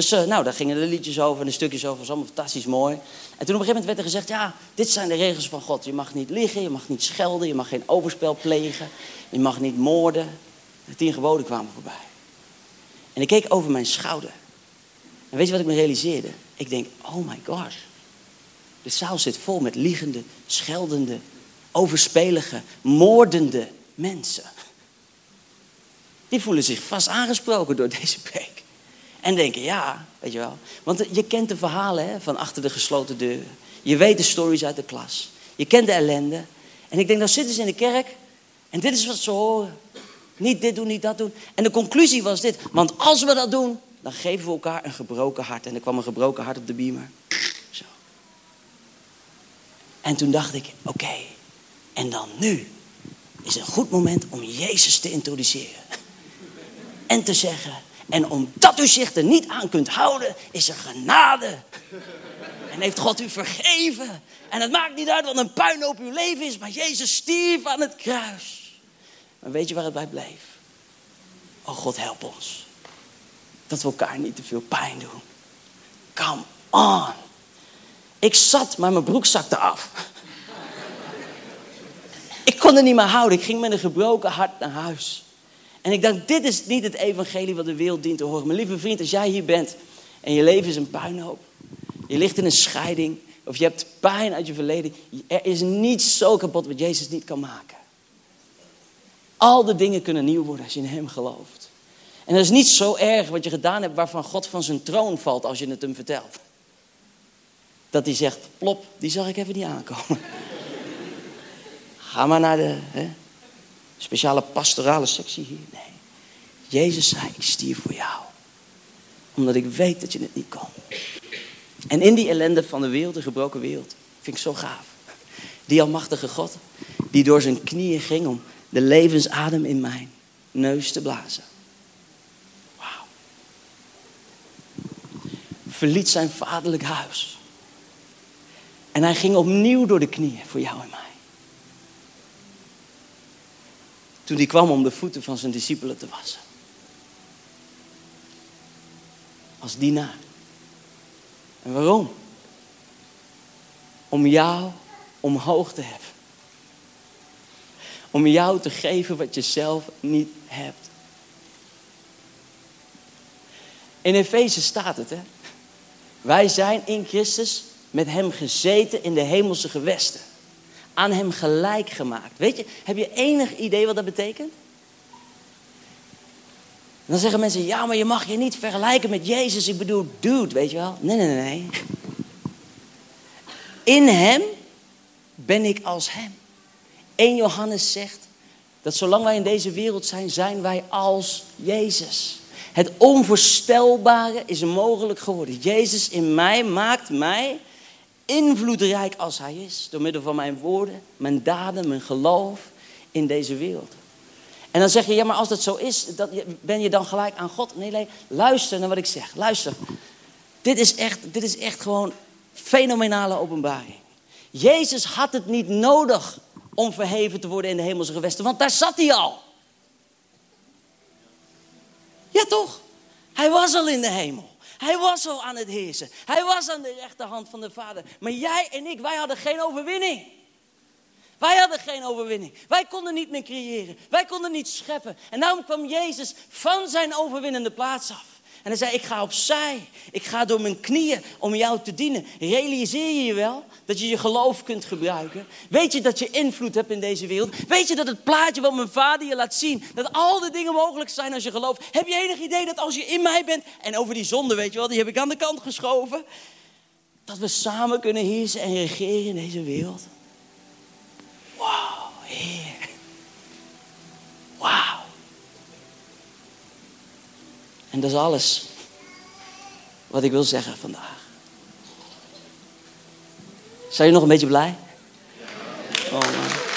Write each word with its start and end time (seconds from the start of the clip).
Dus 0.00 0.12
uh, 0.12 0.24
nou, 0.24 0.44
daar 0.44 0.52
gingen 0.52 0.80
de 0.80 0.86
liedjes 0.86 1.20
over 1.20 1.40
en 1.40 1.46
de 1.46 1.52
stukjes 1.52 1.86
over. 1.86 1.98
Was 1.98 2.08
allemaal 2.08 2.26
fantastisch 2.26 2.64
mooi. 2.64 2.94
En 2.94 3.46
toen 3.46 3.54
op 3.54 3.60
een 3.60 3.66
gegeven 3.66 3.66
moment 3.66 3.84
werd 3.84 3.98
er 3.98 4.04
gezegd... 4.04 4.28
ja, 4.28 4.54
dit 4.74 4.88
zijn 4.88 5.08
de 5.08 5.14
regels 5.14 5.48
van 5.48 5.60
God. 5.60 5.84
Je 5.84 5.92
mag 5.92 6.14
niet 6.14 6.30
liegen, 6.30 6.62
je 6.62 6.70
mag 6.70 6.88
niet 6.88 7.02
schelden... 7.02 7.48
je 7.48 7.54
mag 7.54 7.68
geen 7.68 7.82
overspel 7.86 8.36
plegen, 8.40 8.88
je 9.28 9.38
mag 9.38 9.60
niet 9.60 9.78
moorden. 9.78 10.38
De 10.84 10.94
tien 10.94 11.12
geboden 11.12 11.46
kwamen 11.46 11.70
voorbij. 11.72 11.92
En 13.12 13.22
ik 13.22 13.28
keek 13.28 13.44
over 13.48 13.70
mijn 13.70 13.86
schouder. 13.86 14.30
En 15.30 15.36
weet 15.36 15.46
je 15.46 15.52
wat 15.52 15.60
ik 15.60 15.66
me 15.66 15.74
realiseerde? 15.74 16.28
Ik 16.54 16.68
denk, 16.68 16.86
oh 17.02 17.26
my 17.26 17.40
gosh. 17.44 17.76
De 18.82 18.90
zaal 18.90 19.18
zit 19.18 19.36
vol 19.36 19.60
met 19.60 19.74
liegende, 19.74 20.22
scheldende, 20.46 21.18
overspelige, 21.72 22.62
moordende 22.80 23.68
mensen. 23.94 24.44
Die 26.28 26.42
voelen 26.42 26.64
zich 26.64 26.82
vast 26.82 27.08
aangesproken 27.08 27.76
door 27.76 27.88
deze 27.88 28.20
preek. 28.20 28.62
En 29.20 29.34
denken, 29.34 29.62
ja, 29.62 30.06
weet 30.18 30.32
je 30.32 30.38
wel. 30.38 30.58
Want 30.82 31.04
je 31.12 31.24
kent 31.24 31.48
de 31.48 31.56
verhalen 31.56 32.08
hè, 32.08 32.20
van 32.20 32.36
achter 32.36 32.62
de 32.62 32.70
gesloten 32.70 33.18
deuren. 33.18 33.56
Je 33.82 33.96
weet 33.96 34.16
de 34.16 34.22
stories 34.22 34.64
uit 34.64 34.76
de 34.76 34.82
klas. 34.82 35.30
Je 35.56 35.64
kent 35.64 35.86
de 35.86 35.92
ellende. 35.92 36.44
En 36.88 36.98
ik 36.98 37.06
denk, 37.06 37.18
dan 37.18 37.28
zitten 37.28 37.54
ze 37.54 37.60
in 37.60 37.66
de 37.66 37.74
kerk. 37.74 38.16
En 38.70 38.80
dit 38.80 38.92
is 38.92 39.06
wat 39.06 39.16
ze 39.16 39.30
horen. 39.30 39.78
Niet 40.36 40.60
dit 40.60 40.74
doen, 40.74 40.86
niet 40.86 41.02
dat 41.02 41.18
doen. 41.18 41.32
En 41.54 41.64
de 41.64 41.70
conclusie 41.70 42.22
was 42.22 42.40
dit. 42.40 42.58
Want 42.72 42.98
als 42.98 43.24
we 43.24 43.34
dat 43.34 43.50
doen, 43.50 43.78
dan 44.00 44.12
geven 44.12 44.46
we 44.46 44.52
elkaar 44.52 44.84
een 44.84 44.92
gebroken 44.92 45.44
hart. 45.44 45.66
En 45.66 45.74
er 45.74 45.80
kwam 45.80 45.96
een 45.96 46.02
gebroken 46.02 46.44
hart 46.44 46.58
op 46.58 46.66
de 46.66 46.72
beamer. 46.72 47.10
Zo. 47.70 47.84
En 50.00 50.16
toen 50.16 50.30
dacht 50.30 50.54
ik, 50.54 50.72
oké. 50.82 51.14
en 51.92 52.10
dan 52.10 52.28
nu 52.38 52.68
is 53.42 53.56
een 53.56 53.66
goed 53.66 53.90
moment 53.90 54.24
om 54.28 54.42
Jezus 54.42 54.98
te 54.98 55.10
introduceren. 55.10 55.82
En 57.06 57.22
te 57.22 57.34
zeggen, 57.34 57.72
en 58.10 58.28
omdat 58.28 58.78
u 58.78 58.86
zich 58.86 59.14
er 59.14 59.24
niet 59.24 59.48
aan 59.48 59.68
kunt 59.68 59.88
houden, 59.88 60.34
is 60.50 60.68
er 60.68 60.74
genade. 60.74 61.58
En 62.70 62.80
heeft 62.80 62.98
God 62.98 63.20
u 63.20 63.28
vergeven. 63.28 64.22
En 64.48 64.60
het 64.60 64.70
maakt 64.70 64.94
niet 64.94 65.08
uit 65.08 65.24
wat 65.24 65.36
een 65.36 65.52
puinhoop 65.52 65.98
uw 65.98 66.12
leven 66.12 66.46
is, 66.46 66.58
maar 66.58 66.70
Jezus 66.70 67.14
stierf 67.14 67.66
aan 67.66 67.80
het 67.80 67.96
kruis. 67.96 68.80
Maar 69.38 69.50
weet 69.50 69.68
je 69.68 69.74
waar 69.74 69.84
het 69.84 69.92
bij 69.92 70.06
bleef? 70.06 70.40
Oh 71.62 71.76
God, 71.76 71.96
help 71.96 72.24
ons. 72.24 72.66
Dat 73.66 73.82
we 73.82 73.88
elkaar 73.88 74.18
niet 74.18 74.36
te 74.36 74.42
veel 74.42 74.60
pijn 74.60 74.98
doen. 74.98 75.20
Come 76.14 76.42
on. 76.70 77.12
Ik 78.18 78.34
zat, 78.34 78.76
maar 78.76 78.92
mijn 78.92 79.04
broek 79.04 79.26
zakte 79.26 79.56
af. 79.56 79.90
Ik 82.44 82.58
kon 82.58 82.76
er 82.76 82.82
niet 82.82 82.94
meer 82.94 83.04
houden. 83.04 83.38
Ik 83.38 83.44
ging 83.44 83.60
met 83.60 83.72
een 83.72 83.78
gebroken 83.78 84.30
hart 84.30 84.58
naar 84.58 84.70
huis. 84.70 85.24
En 85.80 85.92
ik 85.92 86.02
dacht, 86.02 86.28
dit 86.28 86.44
is 86.44 86.66
niet 86.66 86.82
het 86.82 86.94
evangelie 86.94 87.54
wat 87.54 87.64
de 87.64 87.74
wereld 87.74 88.02
dient 88.02 88.18
te 88.18 88.24
horen. 88.24 88.46
Mijn 88.46 88.58
lieve 88.58 88.78
vriend, 88.78 89.00
als 89.00 89.10
jij 89.10 89.28
hier 89.28 89.44
bent 89.44 89.76
en 90.20 90.32
je 90.32 90.42
leven 90.42 90.68
is 90.68 90.76
een 90.76 90.90
puinhoop. 90.90 91.38
Je 92.06 92.18
ligt 92.18 92.38
in 92.38 92.44
een 92.44 92.52
scheiding 92.52 93.18
of 93.44 93.56
je 93.56 93.64
hebt 93.64 93.86
pijn 94.00 94.32
uit 94.32 94.46
je 94.46 94.54
verleden. 94.54 94.94
Er 95.26 95.46
is 95.46 95.60
niets 95.60 96.16
zo 96.16 96.36
kapot 96.36 96.66
wat 96.66 96.78
Jezus 96.78 97.08
niet 97.08 97.24
kan 97.24 97.40
maken. 97.40 97.76
Al 99.36 99.64
de 99.64 99.74
dingen 99.74 100.02
kunnen 100.02 100.24
nieuw 100.24 100.44
worden 100.44 100.64
als 100.64 100.74
je 100.74 100.80
in 100.80 100.86
Hem 100.86 101.08
gelooft. 101.08 101.70
En 102.24 102.34
dat 102.34 102.44
is 102.44 102.50
niet 102.50 102.68
zo 102.68 102.96
erg 102.96 103.28
wat 103.28 103.44
je 103.44 103.50
gedaan 103.50 103.82
hebt 103.82 103.94
waarvan 103.94 104.24
God 104.24 104.46
van 104.46 104.62
zijn 104.62 104.82
troon 104.82 105.18
valt 105.18 105.44
als 105.44 105.58
je 105.58 105.68
het 105.68 105.82
hem 105.82 105.94
vertelt. 105.94 106.38
Dat 107.90 108.04
hij 108.06 108.14
zegt, 108.14 108.38
plop, 108.58 108.84
die 108.98 109.10
zag 109.10 109.28
ik 109.28 109.36
even 109.36 109.54
niet 109.54 109.64
aankomen. 109.64 110.20
Ga 111.98 112.26
maar 112.26 112.40
naar 112.40 112.56
de, 112.56 112.76
hè, 112.80 113.10
speciale 114.02 114.42
pastorale 114.42 115.06
sectie 115.06 115.44
hier. 115.44 115.58
Nee. 115.70 115.82
Jezus 116.68 117.08
zei, 117.08 117.22
ik 117.36 117.42
stierf 117.42 117.78
voor 117.78 117.92
jou. 117.92 118.20
Omdat 119.34 119.54
ik 119.54 119.66
weet 119.66 120.00
dat 120.00 120.12
je 120.12 120.18
het 120.18 120.34
niet 120.34 120.48
kon. 120.48 120.68
En 121.88 122.02
in 122.02 122.14
die 122.14 122.28
ellende 122.28 122.64
van 122.64 122.80
de 122.80 122.88
wereld, 122.88 123.14
de 123.14 123.22
gebroken 123.22 123.60
wereld, 123.60 123.94
vind 124.20 124.36
ik 124.36 124.42
zo 124.42 124.54
gaaf. 124.54 124.86
Die 125.64 125.82
almachtige 125.82 126.28
God, 126.28 126.56
die 127.10 127.24
door 127.24 127.42
zijn 127.42 127.62
knieën 127.62 128.00
ging 128.00 128.26
om 128.26 128.42
de 128.68 128.80
levensadem 128.80 129.64
in 129.64 129.80
mijn 129.80 130.12
neus 130.50 130.92
te 130.92 131.02
blazen. 131.02 131.42
Wauw. 132.76 133.06
verliet 135.68 136.08
zijn 136.08 136.30
vaderlijk 136.30 136.82
huis. 136.82 137.38
En 138.92 139.02
hij 139.02 139.14
ging 139.14 139.36
opnieuw 139.36 139.86
door 139.86 140.00
de 140.00 140.08
knieën 140.08 140.46
voor 140.46 140.60
jou 140.60 140.80
en 140.82 140.88
mij. 140.90 141.09
Toen 144.30 144.38
hij 144.38 144.48
kwam 144.48 144.70
om 144.70 144.82
de 144.82 144.90
voeten 144.90 145.22
van 145.22 145.38
zijn 145.38 145.52
discipelen 145.52 145.96
te 145.96 146.08
wassen. 146.08 146.40
Als 149.58 149.76
dienaar. 149.76 150.14
En 151.62 151.72
waarom? 151.72 152.14
Om 154.08 154.26
jou 154.26 154.70
omhoog 155.20 155.72
te 155.72 155.80
heffen. 155.80 156.14
Om 158.10 158.26
jou 158.26 158.60
te 158.60 158.70
geven 158.70 159.16
wat 159.16 159.34
je 159.34 159.40
zelf 159.40 159.84
niet 160.00 160.28
hebt. 160.46 160.88
In 164.02 164.14
Efeze 164.14 164.62
staat 164.62 164.96
het, 164.96 165.10
hè? 165.10 165.20
Wij 166.20 166.48
zijn 166.48 166.82
in 166.86 167.04
Christus 167.04 167.62
met 167.90 168.06
hem 168.06 168.32
gezeten 168.32 169.02
in 169.02 169.14
de 169.14 169.20
hemelse 169.20 169.68
gewesten. 169.68 170.20
Aan 171.00 171.12
hem 171.12 171.30
gelijk 171.30 171.90
gemaakt. 171.90 172.32
Weet 172.36 172.56
je, 172.56 172.64
heb 172.84 172.96
je 172.96 173.10
enig 173.14 173.56
idee 173.56 173.86
wat 173.86 173.94
dat 173.94 174.04
betekent? 174.04 174.52
dan 177.04 177.18
zeggen 177.18 177.40
mensen, 177.40 177.66
ja, 177.66 177.86
maar 177.86 177.96
je 177.96 178.04
mag 178.04 178.26
je 178.26 178.36
niet 178.36 178.56
vergelijken 178.56 179.10
met 179.10 179.26
Jezus. 179.26 179.68
Ik 179.68 179.78
bedoel, 179.78 180.06
dude, 180.20 180.54
weet 180.54 180.70
je 180.70 180.76
wel? 180.76 180.98
Nee, 181.00 181.16
nee, 181.16 181.34
nee. 181.34 181.66
In 183.82 184.08
hem 184.08 184.42
ben 185.34 185.64
ik 185.64 185.80
als 185.82 186.12
hem. 186.12 186.34
1 187.14 187.36
Johannes 187.36 187.92
zegt 187.92 188.18
dat 188.82 188.94
zolang 188.94 189.24
wij 189.24 189.36
in 189.36 189.42
deze 189.42 189.70
wereld 189.70 190.06
zijn, 190.06 190.30
zijn 190.30 190.62
wij 190.62 190.84
als 190.88 191.42
Jezus. 191.56 192.38
Het 192.72 192.90
onvoorstelbare 192.96 194.42
is 194.46 194.60
mogelijk 194.60 195.18
geworden. 195.18 195.54
Jezus 195.54 196.08
in 196.08 196.34
mij 196.34 196.64
maakt 196.64 197.08
mij 197.08 197.58
invloedrijk 198.30 199.14
als 199.16 199.38
Hij 199.38 199.54
is. 199.54 199.88
Door 199.90 200.00
middel 200.00 200.22
van 200.22 200.36
mijn 200.36 200.58
woorden, 200.58 201.02
mijn 201.16 201.42
daden, 201.42 201.88
mijn 201.88 202.00
geloof 202.00 202.60
in 203.10 203.26
deze 203.26 203.56
wereld. 203.56 203.92
En 204.70 204.80
dan 204.80 204.88
zeg 204.88 205.06
je, 205.06 205.14
ja, 205.14 205.24
maar 205.24 205.36
als 205.36 205.48
dat 205.48 205.62
zo 205.62 205.74
is, 205.74 206.06
dat, 206.16 206.30
ben 206.60 206.80
je 206.80 206.90
dan 206.90 207.06
gelijk 207.06 207.36
aan 207.36 207.48
God? 207.48 207.76
Nee, 207.76 207.90
nee, 207.90 208.08
luister 208.26 208.78
naar 208.78 208.88
wat 208.88 208.98
ik 208.98 209.06
zeg. 209.06 209.34
Luister. 209.34 209.72
Dit 210.62 210.78
is 210.78 210.94
echt, 210.94 211.18
dit 211.22 211.42
is 211.42 211.58
echt 211.58 211.80
gewoon 211.80 212.12
fenomenale 212.52 213.38
openbaring. 213.38 213.94
Jezus 214.50 215.04
had 215.04 215.32
het 215.32 215.46
niet 215.46 215.68
nodig 215.68 216.38
om 216.74 216.92
verheven 216.92 217.40
te 217.40 217.48
worden 217.48 217.70
in 217.70 217.76
de 217.76 217.82
hemelse 217.82 218.12
gewesten, 218.12 218.44
want 218.44 218.58
daar 218.58 218.70
zat 218.70 218.96
hij 218.96 219.12
al. 219.12 219.38
Ja, 222.30 222.44
toch? 222.44 222.80
Hij 223.32 223.50
was 223.50 223.74
al 223.74 223.88
in 223.88 224.00
de 224.00 224.10
hemel. 224.10 224.48
Hij 224.80 224.98
was 224.98 225.26
al 225.26 225.44
aan 225.44 225.56
het 225.56 225.68
heersen. 225.68 226.10
Hij 226.24 226.44
was 226.44 226.70
aan 226.70 226.82
de 226.82 226.94
rechterhand 226.94 227.48
van 227.48 227.60
de 227.60 227.70
Vader. 227.70 228.04
Maar 228.20 228.32
jij 228.32 228.68
en 228.70 228.86
ik, 228.86 229.00
wij 229.00 229.16
hadden 229.16 229.36
geen 229.36 229.62
overwinning. 229.62 230.26
Wij 231.38 231.56
hadden 231.56 231.78
geen 231.78 232.04
overwinning. 232.04 232.54
Wij 232.68 232.84
konden 232.84 233.14
niet 233.14 233.30
meer 233.30 233.42
creëren. 233.42 233.98
Wij 234.10 234.24
konden 234.24 234.52
niet 234.52 234.68
scheppen. 234.68 235.16
En 235.30 235.40
daarom 235.40 235.64
kwam 235.64 235.86
Jezus 235.86 236.34
van 236.48 236.88
zijn 236.88 237.14
overwinnende 237.14 237.70
plaats 237.70 238.10
af. 238.10 238.26
En 238.62 238.70
hij 238.70 238.76
zei, 238.76 238.94
ik 238.94 239.02
ga 239.02 239.22
opzij. 239.22 239.88
Ik 240.10 240.22
ga 240.22 240.44
door 240.44 240.60
mijn 240.60 240.80
knieën 240.80 241.22
om 241.38 241.54
jou 241.54 241.78
te 241.82 241.94
dienen. 241.94 242.26
Realiseer 242.40 243.14
je 243.14 243.24
je 243.24 243.34
wel 243.34 243.64
dat 243.84 244.00
je 244.00 244.08
je 244.08 244.18
geloof 244.18 244.62
kunt 244.62 244.84
gebruiken? 244.84 245.46
Weet 245.68 245.92
je 245.92 246.00
dat 246.00 246.18
je 246.18 246.30
invloed 246.30 246.74
hebt 246.74 246.90
in 246.90 247.00
deze 247.00 247.26
wereld? 247.26 247.54
Weet 247.68 247.88
je 247.88 247.96
dat 247.96 248.06
het 248.06 248.24
plaatje 248.24 248.60
wat 248.60 248.74
mijn 248.74 248.88
vader 248.88 249.28
je 249.28 249.36
laat 249.36 249.54
zien, 249.54 249.84
dat 249.94 250.12
al 250.12 250.40
de 250.40 250.50
dingen 250.50 250.72
mogelijk 250.72 251.10
zijn 251.10 251.34
als 251.34 251.42
je 251.42 251.50
gelooft? 251.50 251.82
Heb 251.90 252.06
je 252.06 252.14
enig 252.14 252.38
idee 252.38 252.66
dat 252.66 252.78
als 252.78 252.94
je 252.94 253.04
in 253.04 253.22
mij 253.22 253.44
bent, 253.44 253.64
en 253.80 253.96
over 253.96 254.14
die 254.14 254.24
zonde 254.24 254.54
weet 254.54 254.72
je 254.72 254.78
wel, 254.78 254.88
die 254.88 254.98
heb 254.98 255.08
ik 255.08 255.18
aan 255.18 255.28
de 255.28 255.36
kant 255.36 255.60
geschoven, 255.60 256.24
dat 257.24 257.38
we 257.38 257.48
samen 257.48 258.00
kunnen 258.00 258.24
heersen 258.24 258.60
en 258.60 258.74
regeren 258.74 259.26
in 259.26 259.34
deze 259.34 259.62
wereld? 259.62 260.02
Wauw. 261.56 262.00
En 267.90 268.00
dat 268.00 268.10
is 268.10 268.16
alles 268.16 268.64
wat 270.06 270.22
ik 270.22 270.30
wil 270.30 270.44
zeggen 270.44 270.76
vandaag. 270.76 271.18
Zijn 273.78 274.08
jullie 274.08 274.12
nog 274.12 274.22
een 274.22 274.28
beetje 274.28 274.46
blij? 274.46 274.74
Oh, 276.12 276.69